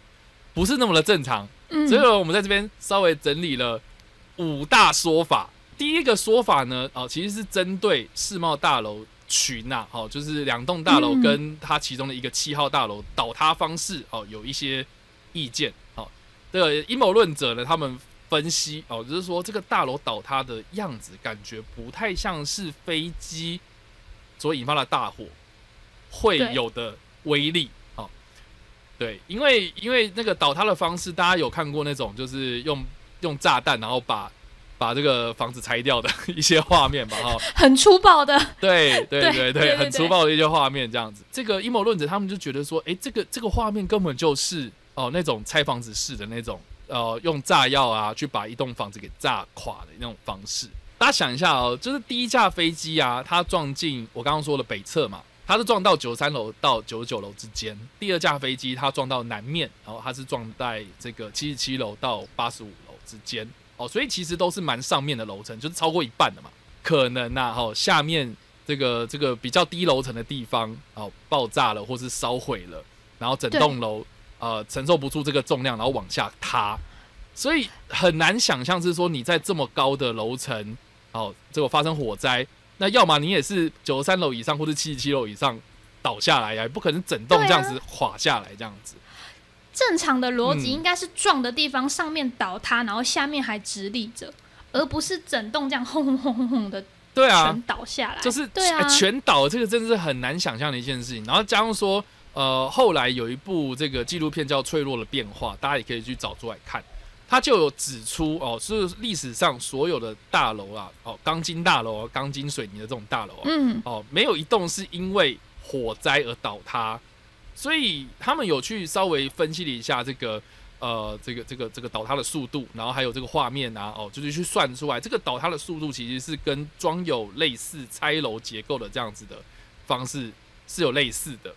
[0.55, 3.81] 不是那么的正常，嗯，所以我们在这边稍微整理了
[4.37, 5.51] 五大说法。
[5.77, 14.85] 第一个说法呢，哦，其实是针对世贸大楼群呐、哦，就是两栋大楼嗯跟它其中的一个七号大楼倒塌方式哦，有一些
[15.33, 15.73] 意见。
[15.95, 16.07] 哦，
[16.53, 17.99] 这个阴谋论者呢，他们
[18.31, 23.61] 分析哦，就是说这个大楼倒塌的样子，感觉不太像是飞机
[24.39, 25.27] 所引发的大火
[26.11, 27.69] 会有的威力。
[27.97, 28.09] 哦，
[28.97, 32.83] 对，因为因为那个倒塌的方式，大家有看过那种就是用
[33.21, 34.31] 用炸弹然后把
[34.79, 37.17] 把这个房子拆掉的一些画面吧？
[37.19, 41.23] 哈、 很粗暴的，对 对对对对对很粗暴的一些画面这样子。
[41.31, 46.59] 这个阴谋论者他们就觉得说，哎，这个这个画面根本就是哦那种拆房子式的那种，
[46.91, 50.69] 呃，用炸药啊去把一栋房子给炸垮的那种方式。
[50.99, 63.49] 大家想一下哦，就是第一架飞机啊，它撞进我刚刚说的北侧嘛，它是撞到九十三楼到九十九楼之间；第二架飞机它撞到南面，然后它是撞在这个七十七楼到八十五楼之间。
[63.79, 66.51] 哦，所以其实都是蛮上面的楼层，就是超过一半的嘛。
[66.83, 72.85] 可能呐、哈、下面这个这个比较低楼层的地方哦爆炸了，或是烧毁了，
[73.19, 74.05] 然后整栋楼
[74.41, 76.77] 呃承受不住这个重量，然后往下塌，
[77.35, 80.77] 所以很难想象是说你在这么高的楼层
[81.13, 82.45] 哦，结果发生火灾，
[82.79, 85.57] 那要么你也是九十三楼以上或者七十七楼以上
[86.03, 88.97] 倒下来呀，也不可能整栋这样子垮下来这样子。
[89.73, 94.33] 正常的逻辑嗯应该是撞的地方上面倒塌，然后下面还直立着，
[94.73, 98.21] 而不是整栋这样轰轰轰轰轰的对啊，全倒下来。
[98.21, 101.25] 就是对啊，全倒，这个真的是很难想象的一件事情。
[101.25, 106.83] 然后加上说，呃，后来有一部这个纪录片叫《脆弱的变化》，大家也可以去找出来看。
[107.29, 116.99] 它就有指出哦，是历史上所有的大楼啊，哦，钢筋大楼、啊、钢筋水泥的这种大楼啊，嗯，哦，没有一栋是因为火灾而倒塌，
[117.55, 120.43] 所以他们有去稍微分析了一下这个
[120.81, 129.41] 呃这个这个这个倒塌的速度，然后还有这个画面啊，哦，就是去算出来这个倒塌的速度其实是跟装有类似拆楼结构的这样子的
[129.87, 130.33] 方式
[130.67, 131.55] 是有类似的。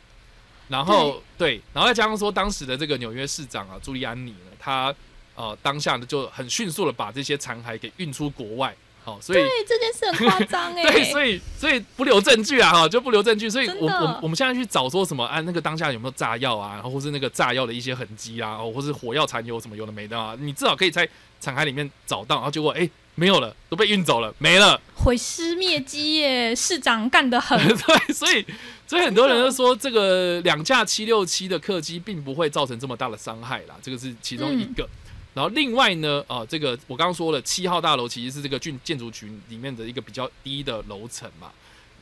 [0.74, 4.92] 然后对，然后再加上说当时的这个纽约市长啊朱利安尼呢，他
[5.36, 10.82] 呃当下呢就很迅速的把这些残骸给运出国外，好、所以对，这件事很夸张哎。
[10.90, 13.48] 对，所以所以不留证据啊，哈，就不留证据。
[13.48, 21.08] 所以我我我们现在去找说什么啊，那个当下有没有炸药啊，然后或是那个炸药的一些痕迹啊，哦，或是火药残留什么有的没的啊，你至少可以在
[21.40, 24.82] 残骸里面找到，然后结果哎没有了，都被运走了，没了。
[25.04, 27.58] 毁尸灭迹耶，市长干得很。
[27.68, 28.46] 对，所以
[28.88, 34.88] 所以很多人都说这个两架七六七的客机并不会造成这么大的伤害啦，这个是其中一个。
[35.34, 41.52] 然后另外呢，啊、这个我刚刚说了，七号大楼其实是这个建建筑群里面的一个比较低的楼层嘛。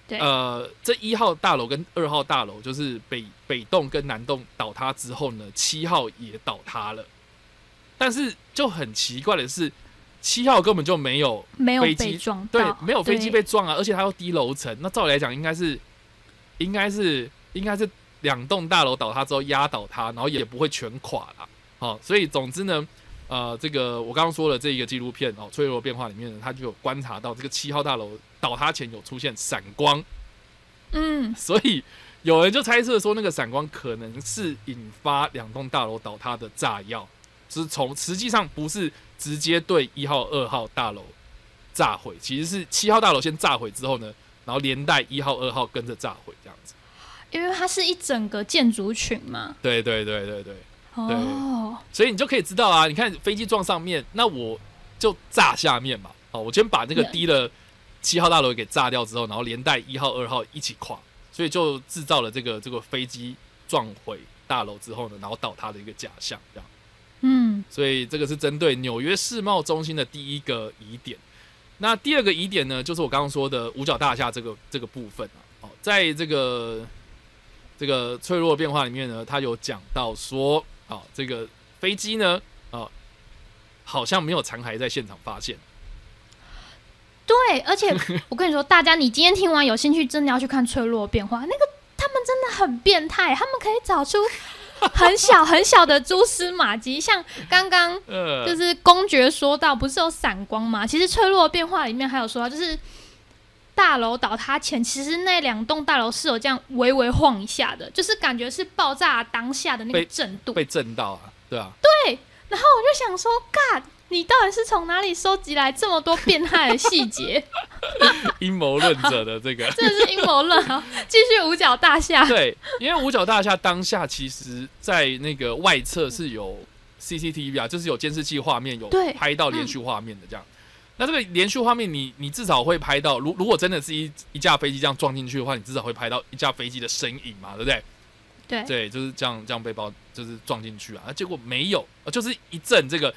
[0.08, 7.06] 对呃，这一号大楼跟二号大楼，就是北北栋跟南栋倒塌之后呢，七号也倒塌了。
[7.98, 9.72] 但是就很奇怪的是，
[10.21, 13.41] 七号根本就没有没有飞机撞对到，，没有飞机对。
[13.41, 15.77] 被撞啊，而且它又低楼层，那照理来讲应该是，
[16.60, 17.89] 应该是应该是
[18.21, 21.47] 两栋大楼倒塌之后压倒它，然后也不会全垮啦。
[21.79, 22.88] 好、所以总之呢，
[23.27, 30.03] 呃，这个我刚刚说的这一个纪录片哦，《脆弱变化》里面呢，他就有观察到这个七号大楼倒塌前有出现闪光，
[30.91, 31.84] 嗯，所以
[32.21, 37.07] 有人就猜测说，那个闪光可能是引发两栋大楼倒塌的炸药，
[37.52, 41.04] 是从实际上不是直接对一号、二号大楼
[41.74, 44.14] 炸毁，其实是七号大楼先炸毁之后呢，
[44.46, 46.74] 然后连带一号、二号跟着炸毁这样子。
[47.32, 49.56] 因为它是一整个建筑群嘛。
[49.62, 50.56] 对对对对对，
[50.96, 54.60] 哦，所以你就可以知道啊，你看飞机撞上面，那我
[55.00, 56.12] 就炸下面嘛。
[56.32, 57.50] 哦，我先把那个对低的
[58.02, 61.00] 七号大楼给炸掉之后，然后连带一号、二号一起垮，
[61.32, 63.36] 所以就制造了这个这个飞机
[63.68, 66.70] 撞毁大楼之后呢，然后倒塌的一个假象，这样。
[67.62, 71.17] 嗯，所以这个是针对纽约世贸中心的第一个疑点。
[71.78, 75.39] 那第二个疑点呢，就是我刚刚说的五角大厦这个这个部分啊。
[75.62, 76.86] 哦，在这个
[77.78, 81.47] 这个脆弱变化里面呢，他有讲到说，啊，这个
[81.80, 82.88] 飞机呢，啊，
[83.84, 85.58] 好像没有残骸在现场发现。
[87.26, 87.95] 对，而且
[88.30, 91.60] 我跟你说，大家你今天听完有兴趣，真的要去看《脆弱变化》，那个
[91.97, 94.17] 他们真的很变态，他们可以找出
[94.94, 100.86] 很小很小的蛛丝马迹，像刚刚呃，就是公爵说到，不是有闪光吗？
[100.88, 102.78] 其实《脆弱变化》里面还有说到，就是
[103.76, 110.54] 大楼倒塌前，其实那两栋大楼是有这样微微晃一下的，就是感觉是爆炸当下的那个震度。
[110.54, 117.41] 被震到啊，对啊，对然后我就想说，God，你到底是从哪里收集来这么多变态的细节？
[118.39, 120.84] 阴谋论者的这个 真的是阴谋论啊！
[121.08, 126.60] 继续五角大厦， 对，因为五角大厦当下其实在那个外侧是有
[127.02, 130.45] CCTV 啊，就是有监视器画面，有对拍到连续画面的这样。
[130.97, 137.82] 那这个连续画面你，你至少会拍到，如如果真的是一一架飞机这样撞进去的话，你至少会拍到一架飞机的身影嘛，对不对？
[138.47, 143.12] 对对，就是这样这样被包，就是撞进去啊，啊结果没有，呃就是一阵这个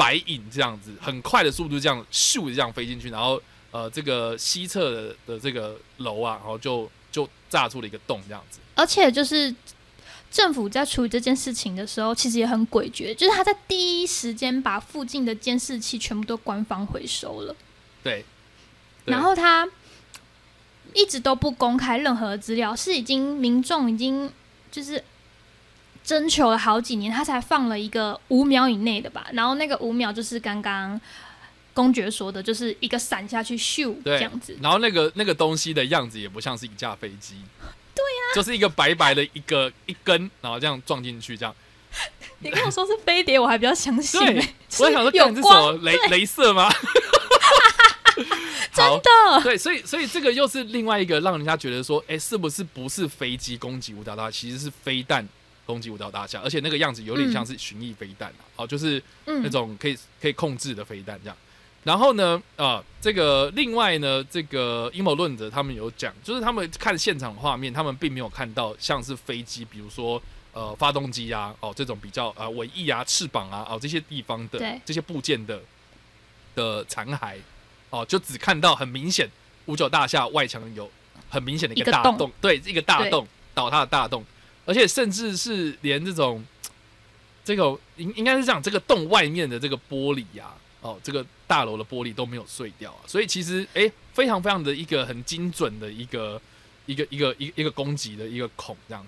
[0.00, 3.38] 白影这样子，很快的速度这样咻这样飞进去，然后
[3.70, 8.60] 呃这个西侧的的这个楼啊，然后就就炸出了一个洞这样子。
[8.74, 9.54] 而且就是
[10.30, 17.54] 政府在处理这件事情的时候，其实也很诡谲，就是他在第一时间把附近的监视器全部都官方回收了，
[18.02, 18.24] 对，
[19.04, 19.68] 对然后他
[20.94, 24.32] 一直都不公开任何资料，是已经民众已经
[24.72, 25.04] 就是。
[26.04, 31.00] 征求了好几年，他才放了一个五秒以内的吧，然后那个五秒就是刚刚
[31.72, 37.34] 公爵说的，就是一个闪下去咻这样子，然后那个那个东西的样子也不像是一架飞机，
[37.94, 41.54] 对呀、就是一个白白的一个一根，然后这样撞进去这样。
[42.38, 44.54] 你跟我说是飞碟，我还比较相信、对欸。
[44.78, 46.70] 我在想说，有干这是什么光镭镭射吗？
[48.72, 55.26] 真的对，所以所以这个又是另外一个让人家觉得说，哎，是不是不是飞机攻击五角大厦，其实是飞弹
[55.70, 59.40] 攻击五角大厦，而且那个样子有点像是巡弋飞弹啊，哦，就是嗯。
[59.42, 61.36] 那种可以可以控制的飞弹这样。
[61.82, 70.20] 然后呢，啊，这个另外呢，这个阴谋论者他们有讲，就是他们看现场画面，他们并没有看到像是飞机，比如说
[70.52, 75.58] 呃发动机啊，哦这种比较啊尾翼啊、翅膀啊，哦这些地方的这些部件的
[76.54, 77.38] 的残骸，
[77.88, 79.26] 哦就只看到很明显
[79.64, 80.90] 五角大厦外墙有
[81.30, 84.22] 很明显的一一个大洞，对，一个大洞倒塌的大洞，
[84.70, 86.44] 而且甚至是连这种
[87.44, 96.40] 这个应应该是这样，这个洞外面的这个玻璃呀、哦，这个大楼的玻璃都没有碎掉啊，所以其实诶，非常非常的一个很精准的一个
[96.86, 99.04] 一个一个一个一个攻击的一个孔这样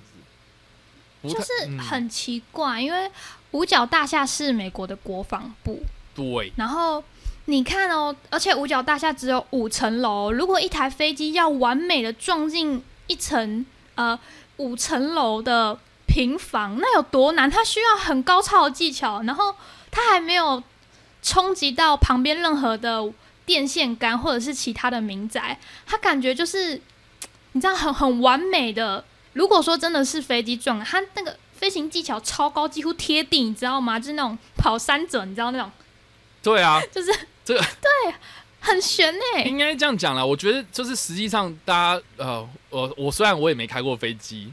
[1.22, 1.78] 子，就是嗯。
[1.78, 3.08] 很奇怪，因为
[3.52, 5.80] 五角大厦是美国的国防部，
[6.12, 6.52] 对。
[6.56, 7.04] 然后
[7.44, 14.18] 你看哦，而且五角大厦只有五层楼，如果一台飞机要完美的撞进一层呃
[14.58, 17.50] 五层楼的平房，那有多难？
[17.50, 19.54] 它需要很高超的技巧，然后
[19.90, 20.62] 它还没有
[21.22, 23.12] 冲击到旁边任何的
[23.46, 26.80] 电线杆或者是其他的民宅，它感觉就是
[27.52, 29.04] 你知道很很完美的。
[29.32, 33.98] 如果说真的是飞机撞了，它那个飞行技巧超高，几乎贴地，你知道吗？
[33.98, 35.70] 就是那种跑山者，你知道那种。
[36.42, 37.10] 对啊，就是
[37.44, 37.64] 这个
[38.64, 44.52] 很悬哎、应该这样讲啦，我觉得就是实际上大家呃，我我虽然我也没开过飞机，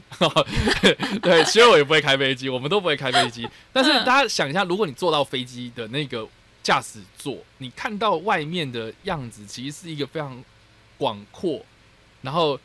[1.22, 3.48] 对，其实我也不会开飞机，我们都不会开飞机。
[3.72, 6.26] 但是嗯大家想一下，如果你坐到飞机的那个
[6.60, 10.42] 驾驶座，你看到外面的样子，其实是一个非常
[10.98, 11.64] 广阔，
[12.22, 12.58] 然后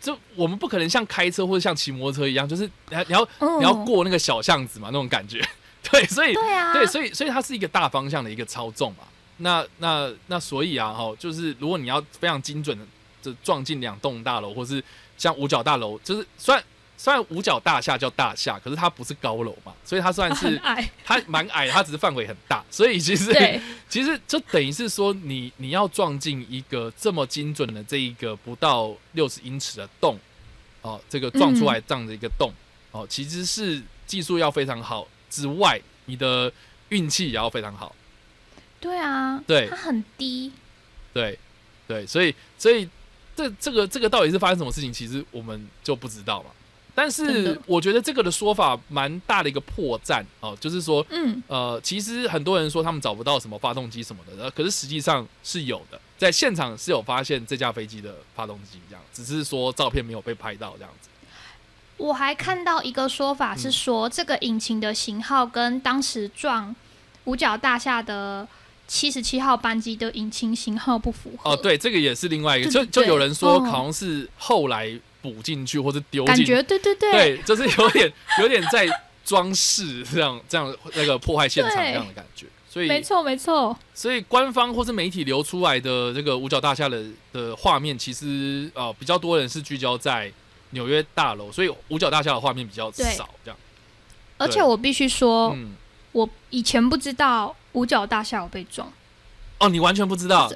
[0.00, 5.46] 就我们不可能像开车或者像骑摩托车一样，就是你要你要嗯你要过那个小巷子嘛，那种感觉。
[5.90, 9.04] 对，所以对啊，对，所以所以它是一个大方向的一个操纵嘛。
[9.38, 12.84] 那那那所以啊，哈，就是如果你要非常精准的
[13.20, 14.82] 就撞进两栋大楼，或是
[15.16, 16.62] 像五角大楼，就是虽然
[16.96, 20.60] 虽然五角大厦叫大厦，可是它不是高楼嘛，所以它算是，
[21.04, 30.16] 它蛮矮，它只是范围很大，所以其实，其实就等于是说你你要撞进一个这么精准的这一个不到六十英尺的洞，
[30.82, 32.52] 哦，这个撞出来这样的一个洞，
[32.92, 36.52] 哦，其实是技术要非常好之外，你的
[36.90, 37.94] 运气也要非常好。
[38.82, 40.52] 对啊，对它很低，
[41.14, 41.38] 对，
[41.86, 42.88] 对，所以所以
[43.36, 46.50] 这这个这个到底是发生什么事情，其实我们就不知道嘛。
[46.94, 61.08] 但是我觉得这个的说法蛮大的一个破绽哦，就是说，嗯，呃，其实很多人说他们找不到什么发动机什么的，呃，可是实际上是有的，在现场是有发现这架飞机的发动机，这样，只是说照片没有被拍到这样子。
[61.96, 66.74] 我还看到一个说法嗯是说，这个引擎的型号跟当时撞
[67.24, 68.46] 五角大厦的
[68.92, 71.50] 七十七号班机的引擎型号不符合。
[71.50, 73.60] 哦，，对，这个也是另外一个，就就有人说哦。
[73.64, 78.12] 好像是后来补进去或者丢感进觉对对对，对，就是有点
[78.42, 78.86] 有点在
[79.24, 90.30] 装饰这样这样那个破坏现场对这样的感觉，所以没错没错，所以官方或是媒体流出来的这个五角大厦的的画面，其实呃比较多人是聚焦在
[90.72, 93.56] 纽约大楼，所以五角大厦的画面比较少这样。
[94.36, 95.70] 而且我必须说，嗯，
[96.12, 98.90] 我以前不知道五角大厦有被撞，
[99.58, 100.50] 哦，你完全不知道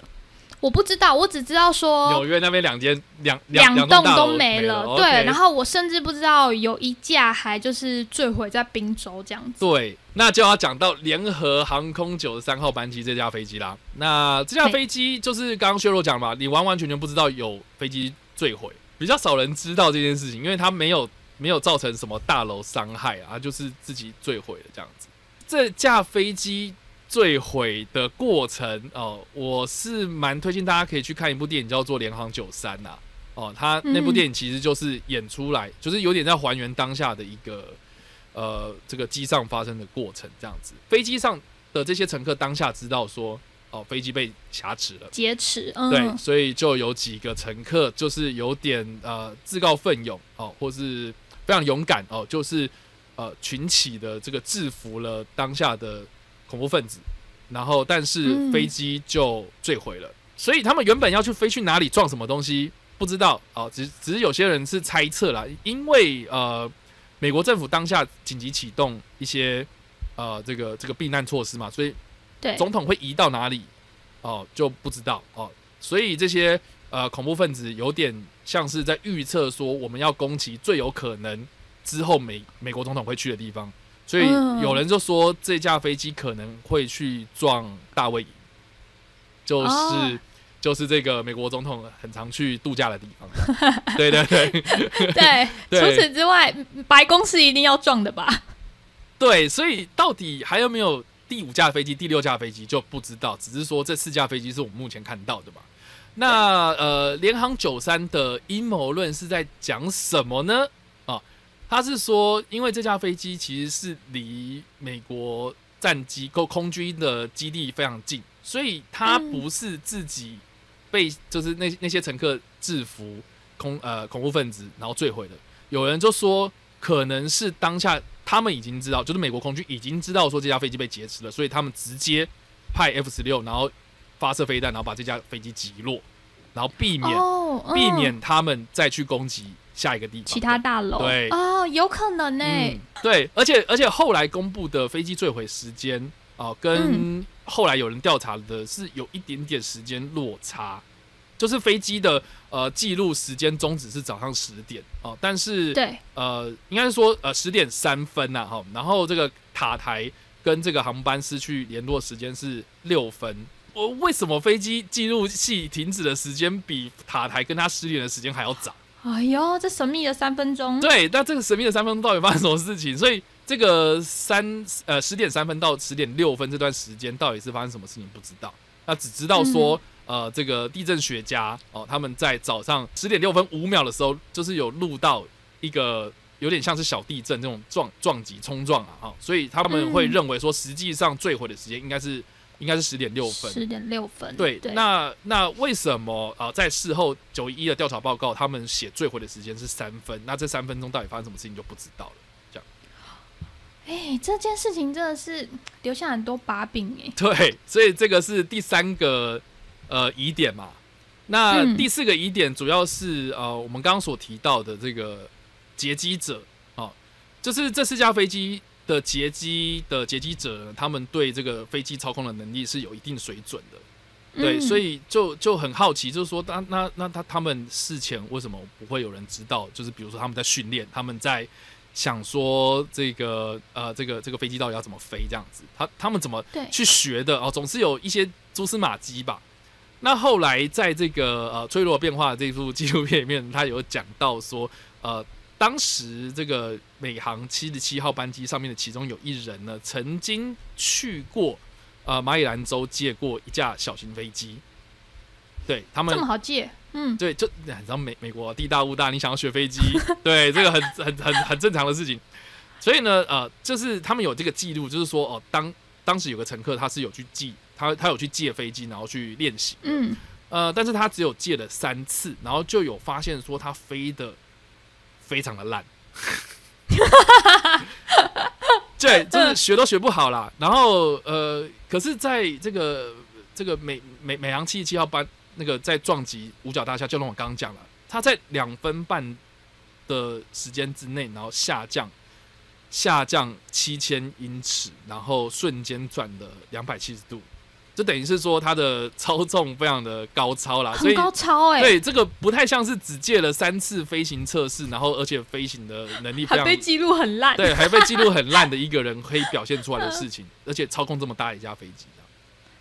[0.58, 9.60] 我不知道，我只知道说纽约那边两间两两栋栋都没了，对，然后后我甚至不知道有一架还就是坠毁在宾州这样子。
[9.60, 13.76] 对，那就要讲到联合航空九十三号班机这架飞机啦。
[13.96, 25.06] 那这架飞机就是刚刚薛若讲嘛，你完完全全不知道有飞机坠毁，比较少人知道这件事情，因为它没有没有造成什么大楼伤害啊，就是自己坠毁了这样子。
[25.46, 26.74] 这架飞机
[27.08, 32.98] 坠毁的过程哦，我是蛮推荐大家可以去看一部电影，叫做《联航九三》呐。
[33.34, 37.68] 哦，他那部嗯电影其实就是演出来，就是有点在还原当下的一个
[38.32, 40.72] 呃这个机上发生的过程这样子。
[40.88, 41.38] 飞机上
[41.74, 43.38] 的这些乘客当下知道说，
[43.70, 45.08] 哦，飞机被挟持了。
[45.12, 51.12] 劫持，嗯，对，所以就有几个乘客就是有点呃自告奋勇哦，或是
[51.44, 52.68] 非常勇敢哦，就是
[53.16, 56.02] 呃群起的这个制服了当下的
[56.48, 56.98] 恐怖分子，
[57.50, 58.52] 然后但是嗯。
[58.52, 66.70] 飞机就坠毁了，所以他们原本要去飞去哪里撞什么东西不知道哦，只只是有些人是猜测啦，因为呃
[67.18, 69.66] 美国政府当下紧急启动一些
[70.14, 71.94] 呃这个这个避难措施嘛，所以
[72.40, 73.62] 对，总统会移到哪里
[74.22, 81.46] 哦就不知道哦，所以这些呃恐怖分子有点像是在预测说我们要攻击最有可能
[81.84, 83.70] 之后美美国总统会去的地方，
[84.06, 88.28] 所以嗯有人就说这架飞机可能会去撞大卫营，
[89.44, 89.68] 就是。
[89.68, 90.18] 哦
[90.58, 93.28] 就是这个美国总统很常去度假的地方，
[93.96, 94.50] 对对对
[95.12, 96.52] 对，对 除此之外，
[96.88, 98.42] 白宫是一定要撞的吧？
[99.16, 105.60] 对，所以到底还有没有第五架飞机、第六架飞机就不知道，只是说这四架飞机是我们目前看到的嘛。
[106.14, 110.66] 那呃，联航九三的阴谋论是在讲什么呢？
[111.68, 120.38] 啊，他是说，因为这架飞机其实是离美国战机空空军的基地非常近，所以它嗯不是自己
[120.90, 123.18] 被就是那那些乘客制服
[123.56, 125.34] 恐呃恐怖分子，然后坠毁的。
[125.68, 126.50] 有人就说，
[126.80, 132.26] 可能是当下他们已经知道，就是美国空军已经知道说这架飞机被劫持了，所以他们直接
[132.72, 133.70] 派 F 十六，然后
[134.18, 136.00] 发射飞弹，然后把这架飞机击落，
[136.54, 137.10] 然后避免、
[137.74, 139.46] 避免他们再去攻击
[139.76, 140.24] 下一个地方。
[140.26, 150.80] 其他大楼，对哦，有可能呢、嗯，对，而且而且后来公布的飞机坠毁时间啊、跟后来有人调查的是有一点点时间落差，
[151.38, 160.10] 就是飞机的呃记录时间终止是早上十点哦、但是对，呃应该是说呃十点三分呐、哈，然后这个塔台
[160.42, 163.46] 跟这个航班失去联络时间是六分。
[163.72, 168.74] 我为什么飞机记录器停止的时间比塔台跟它失联的时间还要早？
[169.06, 172.98] 哎呦，这神秘的三分钟，对，那这个神秘的三分钟到底发生什么事情？
[172.98, 178.52] 所以这个三呃十点三分到十点六分这段时间到底是发生什么事情不知道，
[178.84, 185.22] 那只知道说、呃这个地震学家哦他们在早上十点六分五秒的时候，就是有录到
[185.60, 190.10] 一个有点像是小地震这种撞撞击冲撞啊哈、所以他们会嗯。
[190.10, 192.22] 认为说实际上坠毁的时间应该是
[192.58, 200.20] 应该是十点六分，十点六分，对，对，那那为什么啊、呃在事后九一一的调查报告，他们写坠毁的时间是三分？
[200.24, 202.12] 那这三分钟到底发生什么事情就不知道了。
[202.52, 202.66] 这样
[203.86, 205.48] 哎，这件事情真的是
[205.82, 209.40] 留下很多把柄哎， 对，所以这个是第三个
[209.88, 210.70] 呃疑点嘛。
[211.28, 215.28] 那嗯第四个疑点主要是呃我们刚刚所提到的这个
[215.76, 216.42] 劫机者
[216.76, 216.90] 哦，
[217.42, 223.78] 就是这四架飞机的劫机的劫机者，他们对这个飞机操控的能力是有一定水准的。
[224.40, 229.68] 对，嗯所以就就很好奇，就是说，那那那他他们事前为什么不会有人知道？
[229.72, 231.46] 就是比如说他们在训练，他们在
[231.94, 237.50] 想说这个呃这个这个飞机到底要怎么飞这样子，他他们怎么去学的哦？
[237.50, 239.40] 总是有一些蛛丝马迹吧。
[240.00, 244.70] 那后来在这个呃《脆弱变化》这部纪录片里面，他有讲到说，
[245.00, 245.24] 呃，
[245.58, 251.58] 当时这个美航七十七号班机上面的其中有一人呢，曾经去过
[252.04, 254.58] 呃马里兰州借过一架小型飞机，
[255.66, 259.80] 对他们这么好借，嗯，对，就你知道美美国地大物大，你想要学飞机，
[260.22, 262.20] 对，这个很很很很正常的事情。
[262.78, 265.72] 所以呢，呃，就是他们有这个记录，就是说，哦，当
[266.04, 270.14] 当时有个乘客他是有去借，他他有去借飞机，然后去练习，嗯，
[270.50, 274.34] 呃，但是他只有借了三次，然后就有发现说他飞的
[275.26, 275.84] 非常的烂，
[278.98, 280.50] 对，就是学都学不好啦。
[280.58, 283.12] 然后呃，可是在这个
[283.54, 289.36] 这个美美美航七十七号班那个在撞击五角大厦，就像我刚刚讲了，他在两分半
[290.06, 292.08] 的时间之内，然后下降
[292.90, 297.42] 下降七千英尺，然后瞬间转了两百七十度，
[297.96, 312.04] 就等于是说它的操纵非常的高超啦，所以很高超哎、对这个不太像是只借了三次飞行测试，然后而且飞行的能力非常还被记录很烂，对，还被记录很烂的一个人可以表现出来的事情， 而且操控这么大一架飞机，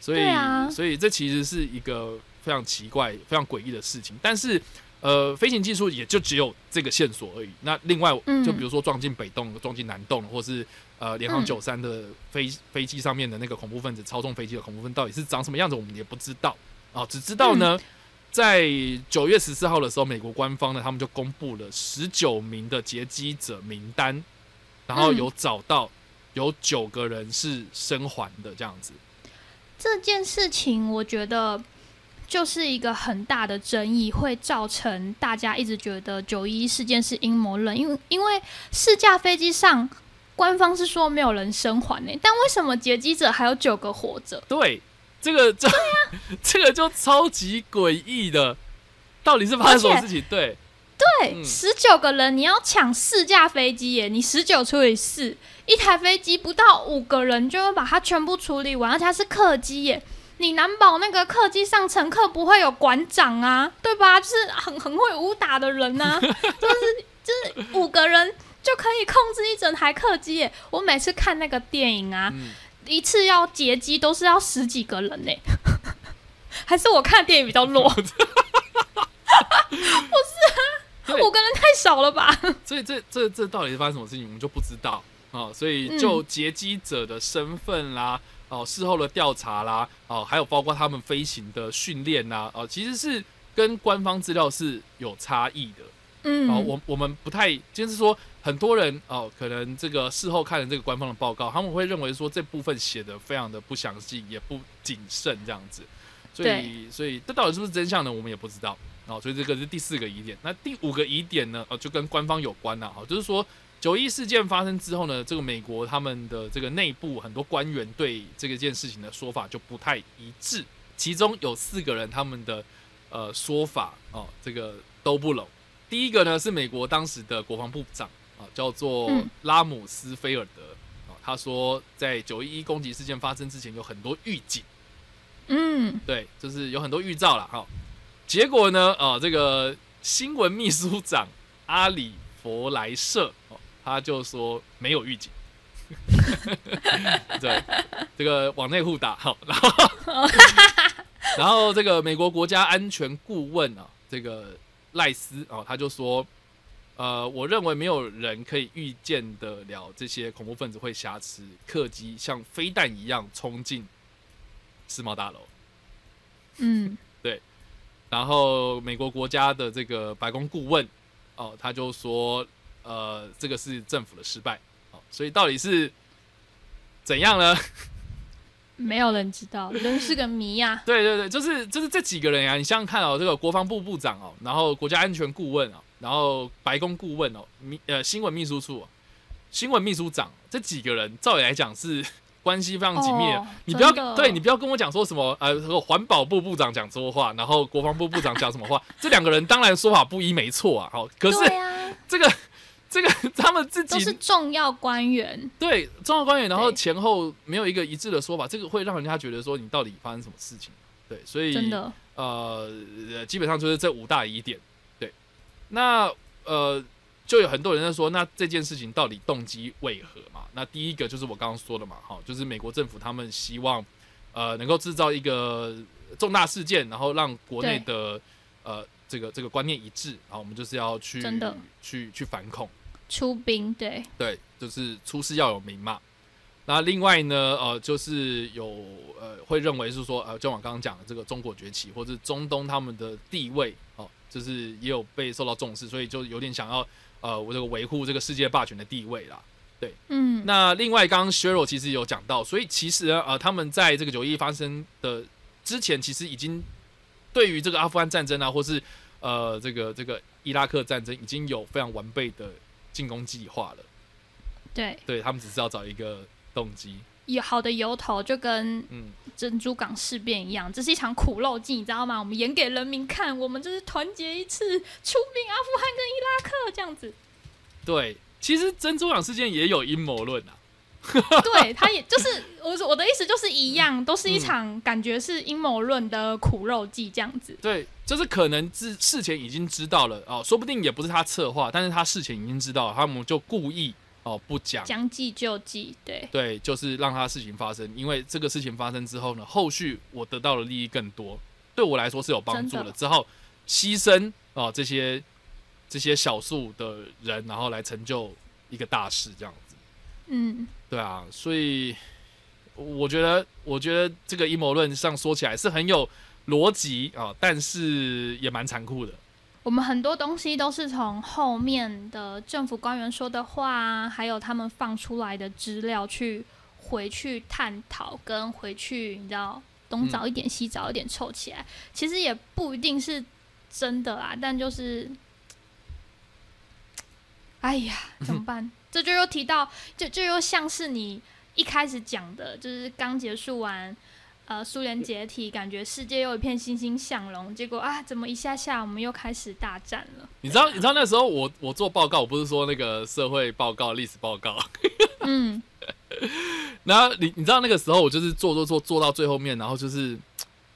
[0.02, 4.16] 所以、啊所以这其实是一个非常奇怪、非常诡异的事情。
[4.22, 4.62] 但是，
[5.06, 7.50] 呃，飞行技术也就只有这个线索而已。
[7.62, 10.66] 那另外，嗯就比如说撞进北洞、撞进南洞，或是
[10.98, 16.58] 呃联航嗯九三的飞、飞机上面的那个恐怖分子操纵飞机的恐怖分子到底是长什么样子，我们也不知道
[16.92, 17.80] 啊，只知道嗯呢。
[18.32, 18.68] 在
[19.10, 24.22] 九月十四号的时候，美国官方呢，他们就公布了十九名的劫机者名单，
[24.88, 25.90] 然后嗯有找到
[26.34, 28.92] 有九个人是生还的这样子。
[29.80, 31.64] 这件事情，我觉得
[32.28, 39.88] 就是一个很大的争议，会造成大家一直觉得九一一事件是阴谋论，因为因为四架飞机上
[40.36, 44.44] 官方是说没有人生还呢、但为什么劫机者还有九个活着？
[44.48, 44.82] 对，
[45.22, 45.70] 这个这、
[46.44, 48.58] 这个就超级诡异的，
[49.24, 50.24] 到底是发生什么事情？
[50.30, 50.58] 对，
[50.98, 60.02] 对，嗯十九个人你要抢四架飞机耶，你十九除以四，一台飞机不到五个人就会把它全部处理完，而且它是客机耶。
[60.38, 64.20] 你难保那个客机上乘客不会有馆长啊，对吧？
[64.20, 66.36] 就是很很会武打的人呐、 就是
[67.24, 70.52] 就是五个人就可以控制一整台客机耶。
[70.70, 72.50] 我每次看那个电影啊，嗯，
[72.86, 75.32] 一次要劫机都是要十几个人呢，
[76.66, 77.90] 还是我看的电影比较弱？
[77.96, 78.14] 不是
[79.72, 82.36] 啊五个人太少了吧？
[82.66, 88.20] 所以这这这到底是发生什么事情，我们就不知道啊、所以嗯就劫机者的身份啦，
[88.50, 93.24] 哦、事后的调查啦，哦、还有包括他们飞行的训练啦，哦、其实是
[93.56, 95.84] 跟官方资料是有差异的。
[96.24, 105.84] 嗯，哦，我我们不太，就是说很多人哦，可能这个事后看了这个官方的报告，他们会认为说这部分写的非常的不详细，也不谨慎这样子，
[106.34, 108.12] 所以所以这到底是不是真相呢？
[108.12, 108.78] 我们也不知道。
[109.08, 110.36] 哦，所以这个是第四个疑点。
[110.42, 111.64] 那第五个疑点呢？
[111.70, 113.46] 哦，就跟官方有关了、哦，就是说
[113.86, 120.66] 九一事件发生之后呢，这个美国他们的这个内部很多官员对这个件事情的说法就不太一致，
[120.98, 122.66] 其中有四个人他们的
[123.12, 124.74] 呃说法哦，这个
[125.04, 125.48] 都不拢。
[125.88, 128.10] 第一个呢是美国当时的国防部长
[128.40, 130.64] 啊，叫做嗯拉姆斯菲尔德
[131.08, 134.64] 啊，他说在九一一攻击事件发生之前有很多预警，
[135.46, 137.64] 嗯，对，就是有很多预兆了哈。
[138.26, 141.28] 结果呢，啊，这个新闻秘书长
[141.68, 145.32] 阿里佛莱舍哦，他就说没有预警。
[147.40, 147.64] 对，
[148.18, 149.70] 这个往内互打好，然后
[151.38, 154.58] 然后这个美国国家安全顾问啊，这个
[154.94, 156.26] 赖斯啊，他就说，
[156.96, 163.88] 呃，我认为没有人可以预见得了这些恐怖分子会挟持客机像飞弹一样冲进
[164.88, 165.40] 世贸大楼。
[166.58, 167.40] 嗯，对
[168.10, 170.88] 然后美国国家的这个白宫顾问
[171.36, 172.48] 哦，他就说，
[172.86, 174.60] 呃，这个是政府的失败
[174.92, 175.92] 哦，所以到底是
[177.04, 177.58] 怎样呢？
[178.78, 188.88] 没有人知道， 人是个谜呀、对对对，就是就是这几个人啊，你想想看哦，这个国防部部长哦，然后国家安全顾问哦，然后白宫顾问哦，秘呃新闻秘书处、哦、
[189.50, 192.06] 新闻秘书长这几个人，照理来讲是
[192.44, 193.38] 关系非常紧密的。
[193.38, 200.90] 哦你不要对你不要跟我讲说什么呃，这个环保部部长讲错话，然后国防部部长讲什么话，这两个人当然说法不一没错啊。
[200.92, 202.30] 好，可是啊，这个
[202.96, 210.72] 这个 他们自己都是重要官员，对重要官员，然后前后没有一个一致的说法，这个会让人家觉得说你到底发生什么事情？
[211.10, 212.72] 对，所以真的，呃，
[213.28, 214.58] 基本上就是这五大疑点。
[214.98, 215.12] 对，
[215.68, 216.10] 那
[216.46, 216.82] 呃，
[217.28, 220.46] 就有很多人在说，那这件事情到底动机为何嘛？
[220.54, 223.86] 那第一个就是我刚刚说的嘛，哈，就是美国政府他们希望
[224.32, 225.76] 呃能够制造一个
[226.18, 228.22] 重大事件，然后让国内的
[228.64, 232.70] 呃这个这个观念一致，然后我们就是要去真的去去反恐。
[233.10, 236.00] 出兵，对，对，就是出事要有名嘛。
[236.68, 238.66] 那另外呢，呃，就是有
[239.22, 246.88] 呃会认为是说，呃，就我刚刚讲的这个中国崛起，或者中东他们的地位哦，就是也有被受到重视，所以就有点想要
[247.22, 249.40] 呃，我这个维护这个世界霸权的地位啦。
[249.80, 255.24] 对嗯，那另外，刚刚 Sheryl 其实有讲到，所以其实呃，他们在这个九一发生的
[255.64, 256.64] 之前，其实已经
[257.32, 258.82] 对于这个阿富汗战争啊，或是
[259.20, 262.50] 呃这个这个伊拉克战争，已经有非常完备的
[262.96, 263.84] 进攻计划了。
[264.74, 272.18] 对，对他们只是要找一个动机，有好的由头，就跟嗯，珍珠港事变一样，这是一场苦肉计，你知道吗？
[272.20, 277.14] 我们演给人民看，我们就是团结一次，出兵阿富汗跟伊拉克这样子。
[277.86, 278.18] 对。
[278.42, 280.54] 其实珍珠港事件也有阴谋论啊，
[281.42, 287.58] 对，他也就是我我的意思就是一样，都是一嗯场感觉是阴谋论的苦肉计这样子。
[287.60, 293.94] 对，就是可能之事前已经知道了哦，说不定也不是他策划，但是他事前已经知道了，他们就故意
[294.24, 301.40] 哦不讲，将计就计，对，对，就是让他事情发生，因为这个事情发生之后呢，后续我得到的利益更多，
[301.74, 303.26] 对我来说是有帮助的，之后
[303.68, 305.22] 牺牲哦这些
[305.90, 308.32] 这些少数的人，然后来成就
[308.70, 309.76] 一个大事，这样子。
[310.28, 311.96] 嗯，对啊，所以
[312.76, 316.08] 我觉得，我觉得这个阴谋论上说起来是很有
[316.48, 319.14] 逻辑啊，但是也蛮残酷的。
[319.64, 326.46] 我们很多东西都是从后面的政府官员说的话啊，还有他们放出来的资料去
[326.78, 333.26] 回去探讨，跟回去你知道东找一点西找一点凑起来，其实也不一定是
[333.72, 335.10] 真的啦，但就是，
[337.62, 338.70] 哎呀，怎么办？
[338.92, 339.68] 这就又提到，
[339.98, 341.20] 就就又像是你
[341.56, 343.98] 一开始讲的，就是刚结束完。
[344.48, 347.54] 呃，苏联解体，感觉世界又一片欣欣向荣。
[347.56, 350.30] 结果啊，怎么一下下我们又开始大战了？
[350.42, 354.56] 你知道，你知道那时候我我做报告，我不是说那个社会报告、历史报告，
[355.22, 355.60] 嗯，
[356.84, 360.16] 然后你你知道那个时候我就是做做做做到最后面，然后就是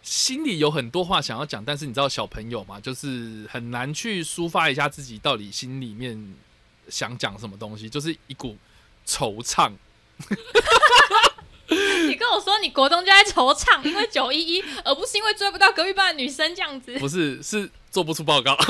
[0.01, 6.33] 心里有很多话想要讲，但是你知道小朋友嘛，就是很难去抒发一下自己到底心里面
[6.87, 8.57] 想讲什么东西，就是一股
[9.05, 9.71] 惆怅。
[12.07, 18.55] 你跟我说你国中就在惆怅，因为九一一，而不是因为追不到隔壁班的女生这样子，不是，是做不出报告。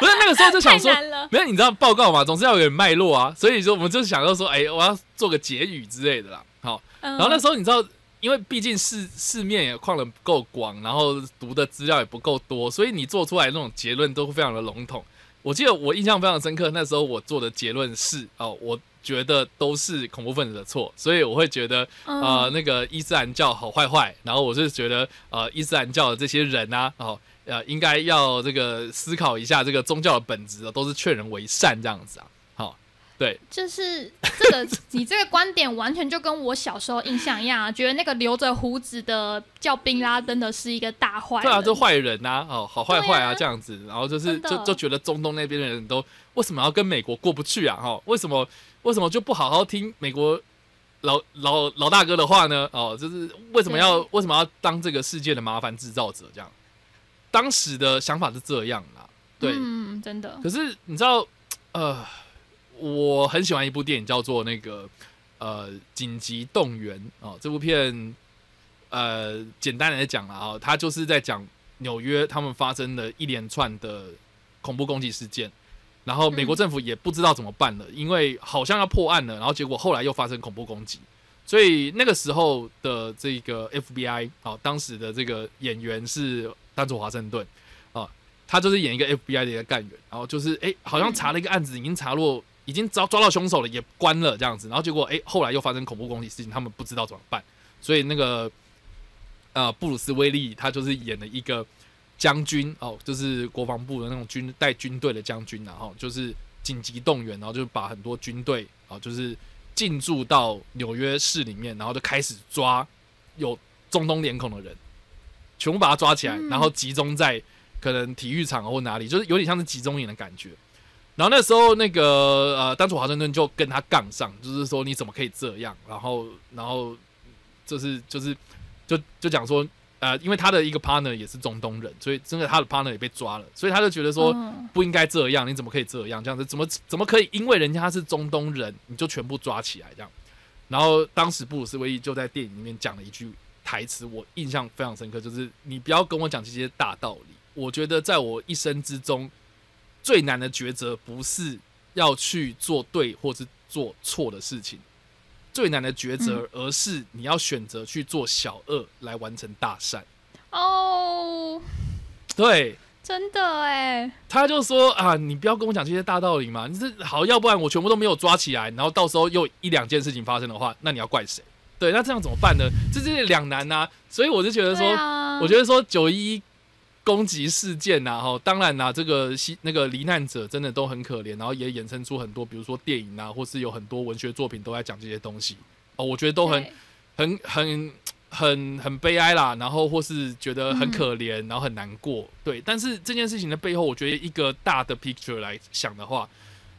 [0.00, 0.92] 不是那个时候就想说。
[1.30, 6.42] 没有你知道报告嘛，总是要有点脉络啊，所以说我们就想到说，哎、我要做个结语之类的啦。
[6.60, 7.84] 好，然然后那时候你知道，
[8.20, 15.04] 因为毕竟市市面也框的不够广，然后读的资料也不够多，所以你做出来那种结论都非常的笼统。
[15.42, 32.26] 我记得我印象非常深刻，那时候我做的结论是，哦，我觉得都是恐怖分子的错，所以我会觉得嗯呃，那个伊斯兰教好坏坏，然后我是觉得呃，伊斯兰教的这些人啊，哦，呃，应该要这个思考一下这个宗教的本质啊，都是劝人为善这样子啊。
[32.54, 32.76] 好、
[33.16, 41.44] 对，就是这个，你这个观点完全就跟我小时候印象一样啊，觉得那个留着胡子的叫宾拉登的是一个大坏人。
[41.44, 46.04] 对啊，就坏人呐、哦，好坏坏啊啊这样子，然后就是就就觉得中东那边的人都
[46.34, 47.74] 为什么要跟美国过不去啊？
[47.74, 48.46] 哈、为什么
[48.82, 50.40] 为什么就不好好听美国
[51.02, 52.68] 老老老大哥的话呢？
[52.72, 56.50] 哦，就是为什么要为什么要当这个世界的麻烦制造者这样？
[57.30, 59.06] 当时的想法是这样啦，
[59.38, 59.52] 对。
[59.54, 61.26] 嗯，真的，可是你知道，
[61.72, 62.04] 呃，
[62.78, 64.88] 我很喜欢一部电影叫做那个
[65.36, 68.14] 呃《紧急动员》哦，这部片
[68.88, 71.46] 呃简单来讲了啊，它就是在讲
[71.78, 74.06] 纽约他们发生的一连串的
[74.62, 75.52] 恐怖攻击事件，
[76.08, 80.98] 然后美国政府也不知道怎么办了，因为好像要破案了，然后结果后来又发生恐怖攻击。
[81.44, 87.46] 所以那个时候的这个 FBI 啊、当时的这个演员是丹佐华盛顿
[87.92, 88.08] 啊、
[88.46, 97.42] 他就是演一个 FBI 的一个干员，然后就是哎、诶好像查了一个案子，已经查落，已经抓抓到凶手了，也关了这样子，然后结果哎、诶后来又发生恐怖攻击事情，他们不知道怎么办，
[97.80, 98.50] 所以那个
[99.52, 101.64] 呃布鲁斯威利他就是演了一个
[102.18, 109.36] 将军哦，就是国防部的那种军带军队的将军、然后就是紧急动员，然后就把很多军队啊、就是
[109.72, 112.84] 进驻到纽约市里面，然后就开始抓
[113.36, 113.56] 有
[113.88, 114.74] 中东脸孔的人，
[115.58, 117.40] 全部把他抓起来，嗯然后集中在
[117.80, 120.50] 可能体育场或哪里，就是有点像是集中营的感觉。
[121.14, 125.76] 然后那时候那个呃，当初华盛顿就跟他杠上，就是说你怎么可以这样？
[125.88, 126.96] 然后然后
[127.64, 128.36] 就是就是
[128.88, 129.64] 就就讲说。
[130.00, 136.22] 呃，因为他的一个 partner 也是中东人，所以真的他的 partner 也被抓了，所以他就觉得说嗯不应该这样，你怎么可以这样？
[136.22, 137.28] 这样子怎么怎么可以？
[137.32, 140.10] 因为人家是中东人，你就全部抓起来这样？
[140.68, 143.32] 然后当时布鲁斯威利就在电影里面讲了一句
[143.64, 147.34] 台词，我印象非常深刻，就是你不要跟我讲这些大道理。
[147.54, 149.28] 我觉得在我一生之中
[150.02, 151.58] 最难的抉择，不是
[151.94, 154.78] 要去做对或是做错的事情。
[155.58, 160.04] 最难的抉择，而是你要选择去做小恶来完成大善。
[160.52, 161.60] 哦，
[162.36, 171.42] 对，真的哎，他就说啊，你不要跟我讲这些大道理嘛，你这好，要不然我全部都没有抓起来，然后到时候又一两件事情发生的话，那你要怪谁？
[171.76, 172.64] 对，那这样怎么办呢？
[172.94, 176.40] 这就是两难呐、所以我就觉得说，啊，我觉得说九一
[177.08, 185.56] 攻击事件呐、哈，当然啦、这个西那个罹难者真的都很可怜，然后也衍生出很多，比如说电影啊，或是有很多文学作品都在讲这些东西
[185.96, 186.66] 哦，我觉得都很
[187.16, 187.90] 很很
[188.28, 192.60] 很很悲哀啦，然后或是觉得很可怜，然后很难过，对。
[192.60, 196.28] 但是这件事情的背后，我觉得一个大的 picture 来想的话，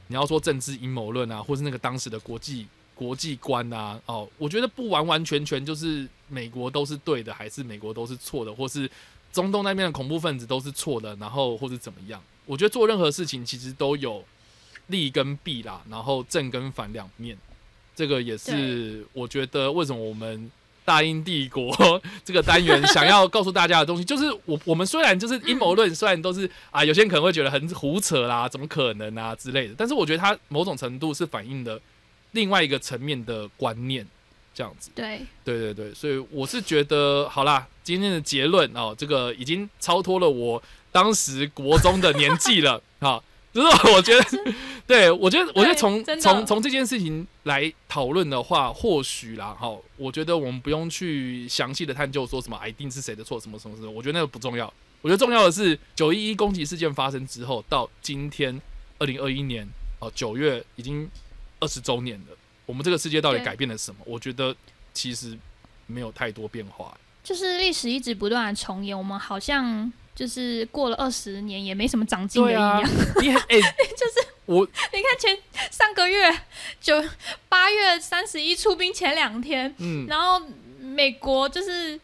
[0.09, 8.87] 你要说政治阴谋论啊，或是那个当时的国际国际观啊，哦，我觉得不完完全全就是美国都是对的，还是美国都是错的，或是
[9.31, 12.21] 中东那边的恐怖分子都是错的，然后或者怎么样？
[12.45, 14.23] 我觉得做任何事情其实都有
[14.87, 17.37] 利跟弊啦，然后正跟反两面。
[17.95, 20.49] 这个也是我觉得为什么我们
[20.85, 31.79] 大英帝国这个单元想要告诉大家的东西，就是我我们虽然就是阴谋论，虽然都是啊，有些人可能会觉得很胡扯啦，怎么可能啊之类的，但是我觉得它某种程度是反映了
[32.31, 34.07] 另外一个层面的观念，
[34.55, 34.89] 这样子。
[34.95, 40.61] 对，对对对，所以我是觉得，好啦，今天的结论哦，这个已经超脱了我
[40.91, 43.21] 当时国中的年纪了 啊。
[43.51, 44.53] 就是我觉得，
[44.85, 54.71] 对我觉得，我觉得从从从这件事情来讨论的话，或许啦，哈，我觉得我们不用去详细的探究说什么一定是谁的错，什么什么什么，我觉得那个不重要。
[55.01, 58.61] 我觉得重要的是九一一攻击事件发生之后，到今天
[58.99, 59.67] 二零二一年
[59.97, 61.09] 哦九月已经
[61.59, 62.37] 二十周年了，
[62.67, 64.01] 我们这个世界到底改变了什么？
[64.05, 64.55] 我觉得
[64.93, 65.35] 其实
[65.87, 66.95] 没有太多变化。
[67.23, 72.81] 就是历史一直不断的重演，我们好像就是过了二十年也没什么长进的一样。，
[73.21, 73.59] 你很哎，
[73.97, 75.37] 就是我你看前
[75.69, 76.35] 上个月
[76.81, 77.03] 九
[77.47, 80.41] 八月三十一出兵前两天，嗯，然后
[80.81, 81.99] 美国就是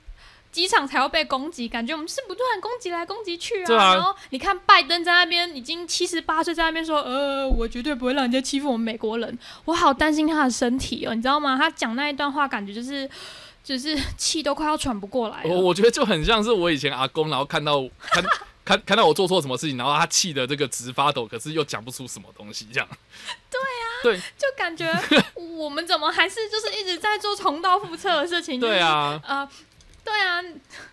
[0.51, 3.75] 机场才要被攻击，感觉我们是不断攻击来攻击去啊。
[3.75, 11.57] 啊然后你看拜登在那边已经七十八岁，在那边说，呃，我绝对不会让人家欺负我们美国人，我好担心他的身体哦，你知道吗？
[11.57, 13.09] 他讲那一段话，感觉就是
[13.65, 15.49] 就是 气都快要喘不过来了。
[15.49, 18.23] 我我觉得就很像是我以前阿公，然后看到看
[18.63, 22.87] 看看到我做错什么事情，然后他气的这个直发抖，可是又讲不出什么东西，这样。
[23.49, 24.87] 对啊，对就感觉
[25.35, 28.59] 我们怎么还是就是一直在做重蹈覆辙的事情？
[28.59, 29.49] 对，啊，呃，
[30.03, 30.39] 对啊，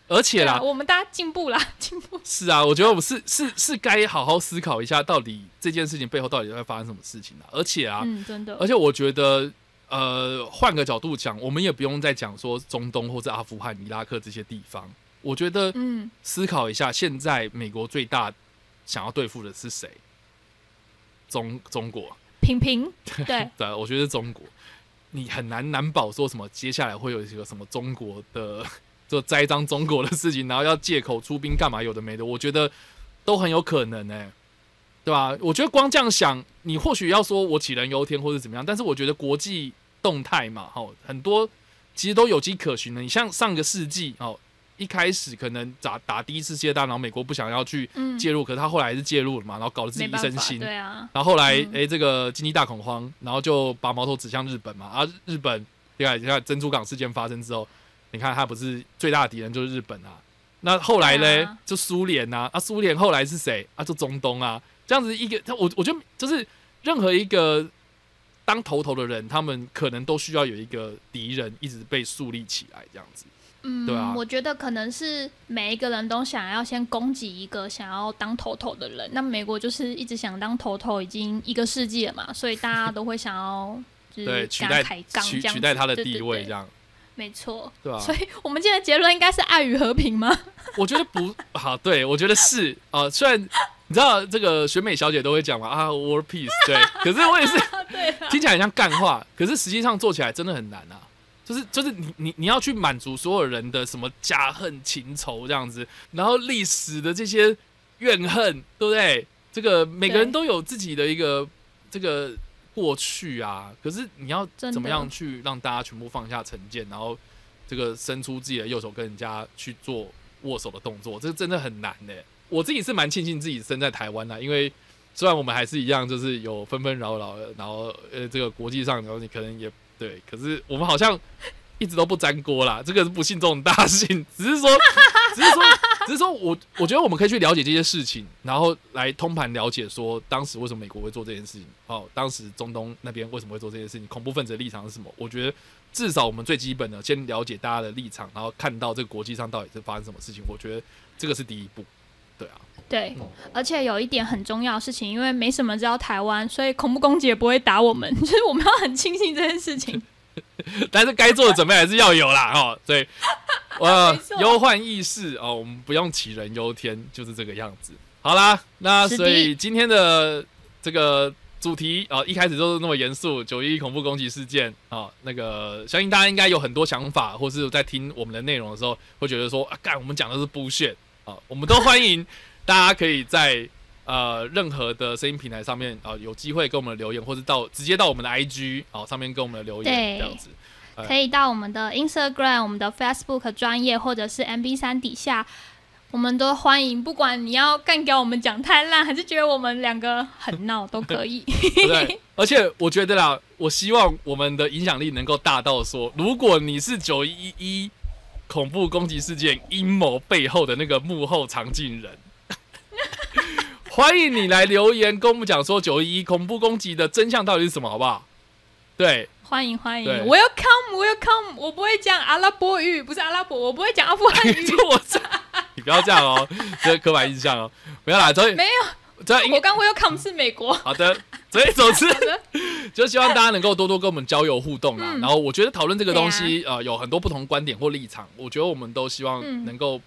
[0.09, 2.19] 而且啦啊，，我们大家进步啦，进步。
[2.25, 7.45] 是啊，我觉得我们是是是该好好思考一下，到底这件事情背后到底在发生什么事情啊？
[7.53, 9.51] 而且啊，嗯，真的而，且我觉得，
[9.93, 14.91] 呃，换个角度讲，我们也不用再讲说中东或者阿富汗、伊拉克这些地方。
[15.21, 18.33] 我觉得嗯，思考一下，现在美国最大
[18.87, 19.91] 想要对付的是谁？
[21.29, 22.91] 中中国，平平，
[23.27, 24.43] 对，对，我觉得是中国。
[25.11, 28.65] 你很难难保说什么接下来会有一个什么中国的
[29.07, 32.71] 就栽赃中国的事情，然后要借口出兵干嘛有的没的，我觉得
[33.27, 34.33] 都很有可能呢、
[35.05, 35.37] 对吧？
[35.41, 39.71] 我觉得光这样想，你或许要说我杞人忧天或者怎么样，但是我觉得国际
[40.03, 41.49] 动态嘛，哈，很多
[41.95, 43.01] 其实都有迹可循的。
[43.01, 44.39] 你像上个世纪哦，
[44.77, 50.59] 一开始可能打打第一次世界大战，然后美国不想要去嗯，介入，可是他后来还是介入了嘛，然后搞得自己一身腥。
[50.59, 54.87] 对啊，然后后来，嗯哎、这个经济大恐慌，然后就把矛头指向日本嘛。
[54.87, 55.65] 啊，日本，
[55.97, 57.69] 对啊，你看珍珠港事件发生之后，
[58.11, 60.19] 你看他不是最大的敌人就是日本啊。
[60.65, 63.85] 那后来呢，啊就苏联呐，啊，苏联后来是谁啊？
[63.85, 66.47] 就中东啊，这样子一个，他我我觉得就是
[66.83, 67.67] 任何一个
[68.53, 73.25] 当头头的人，他们可能都需要有一个敌人一直被树立起来，这样子。
[73.63, 79.09] 嗯，对啊我觉得可能是每一个人都想要先攻击一个想要当头头的人。
[79.15, 83.83] 那美国就是一直想当头头，已经一个世纪了嘛，所以大家都会想要
[84.15, 84.83] 就对，是取代
[85.23, 86.69] 取取代他的地位，这样
[87.15, 87.73] 没错。
[87.83, 90.37] 对啊、所以我们今天的结论应该是爱与和平吗？
[90.77, 93.49] 我觉得不好，对我觉得是啊、虽然
[93.93, 96.75] 你知道这个选美小姐都会讲嘛啊，war peace，对，
[97.05, 97.53] 可是我也是
[97.93, 100.99] 对啊，听起来很像干话，可是实际上做起来真的很难啊。
[101.45, 107.55] 就是就是你你你要去满足所有人的什么家恨情仇这样子，然后历史的这些
[107.99, 109.27] 怨恨，对不对？
[109.53, 111.47] 这个每个人都有自己的一个
[111.91, 112.31] 这个
[112.75, 117.19] 过去啊，可是你要怎么样去让大家全部放下成见，然后
[117.69, 120.07] 这个伸出自己的右手跟人家去做
[120.45, 122.15] 握手的动作，这个真的很难的。
[122.53, 124.71] 我自己是蛮庆幸自己生在台湾的，因为
[125.15, 131.19] 虽然我们还是一样，就是有纷纷扰扰，然后呃，这个国际上，然后你可能也对，可是我们好像
[131.79, 134.69] 一直都不沾锅啦，这个是不幸中的大幸，只是说，
[135.35, 135.63] 只是说，
[136.07, 145.13] 只是说我我觉得我们可以去了解这些事情，然后来通盘了解说当时为什么美国会做这件事情，哦，当时中东那边为什么会做这件事情，恐怖分子的立场是什么？
[145.17, 145.55] 我觉得
[145.93, 150.83] 至少我们最基本的先了解大家的立场，然后看到这个国际上到底是发生什么事情，我觉得
[151.19, 151.85] 这个是第一步。
[152.43, 160.03] 对啊，对嗯，而且有一点很重要的事情，因为没什么知道台湾，所以恐怖攻击也不会打我们， 就是我们要很庆幸这件事情。
[160.91, 163.07] 但是该做的准备还是要有啦， 哦，对，
[164.41, 167.93] 忧患意识哦，我们不用杞人忧天，就是这个样子。
[168.23, 170.43] 好啦，那所以今天的
[170.81, 180.95] 这个主题啊、哦，一开始就是那么严肃，九一恐怖攻击事件啊、哦，那个相信大家应该有很多想法，或是在听我们的内容的时候，会觉得说啊，干，我们讲的是 bullshit
[181.25, 182.27] 啊，我们都欢迎
[182.65, 183.69] 大家可以在。
[184.05, 190.49] 呃，任何的声音平台上面啊、有机会跟我们留言，或是到直接到我们的 IG 啊、上面跟我们留言这样子。
[190.97, 195.47] 呃可以到我们的 Instagram、我们的 Facebook 专业，或者是 MB 三底下，
[196.11, 197.03] 我们都欢迎。
[197.03, 201.45] 不管你要干掉我们讲太烂，还是觉得我们两个很闹，都可以。
[201.87, 202.21] 对？
[202.35, 207.89] 而且我觉得啦，我希望我们的影响力能够大到说，如果你是九一一
[208.53, 212.19] 恐怖攻击事件阴谋背后的那个幕后藏镜人，
[213.89, 218.27] 欢迎你来留言跟我们讲说九一一恐怖攻击的真相到底是什么，好不好？
[218.95, 221.57] 对，欢迎欢迎对，Welcome Welcome。
[221.57, 224.63] 我不会讲阿拉伯语，不是阿拉伯，我不会讲阿富汗语。
[224.67, 225.19] 这 我这
[225.75, 226.47] 你不要这样哦，
[226.85, 227.71] 这刻板印象哦，
[228.05, 228.71] 不要啦，所以没有，
[229.25, 230.73] 这 我刚 Welcome 是美国。
[230.75, 231.17] 好的，
[231.51, 232.07] 所以总之
[232.95, 235.13] 就希望大家能够多多跟我们交友互动啦。
[235.15, 240.01] 嗯然后我觉得讨论这个东西，呃，有很多不同观点或立场，我觉得我们都希望嗯能够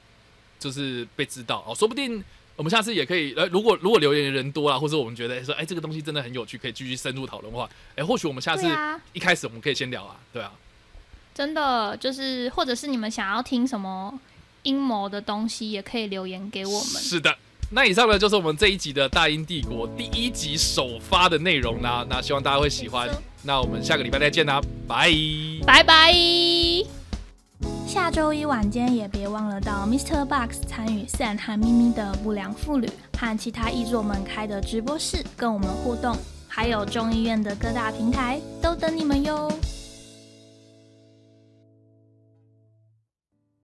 [0.59, 2.23] 就是被知道哦，说不定。
[2.57, 8.65] 我们下次也可以，呃，如果如果留言的人多了，或者我们觉得说，哎、这个东西真的很有趣，可以继续深入讨论的话，哎、或许我们下次
[9.11, 10.53] 一开始我们可以先聊啊，对啊，
[11.33, 14.17] 真的就是，或者是你们想要听什么
[14.63, 17.01] 阴谋的东西，也可以留言给我们。
[17.01, 17.37] 是的。
[17.71, 23.09] 那以上呢就是我们这一集的大英帝国第一集首发的内容啦，那希望大家会喜欢。
[23.43, 25.11] 那我们下个礼拜再见啦，拜。
[25.65, 26.13] 拜拜。
[27.87, 30.25] 下周一晚间也别忘了到 Mr.
[30.25, 36.17] Box 参与 Sam 和咪咪的不良妇女和其他译作们开的直播室，跟我们互动。
[36.47, 39.51] 还有众议院的各大平台都等你们哟。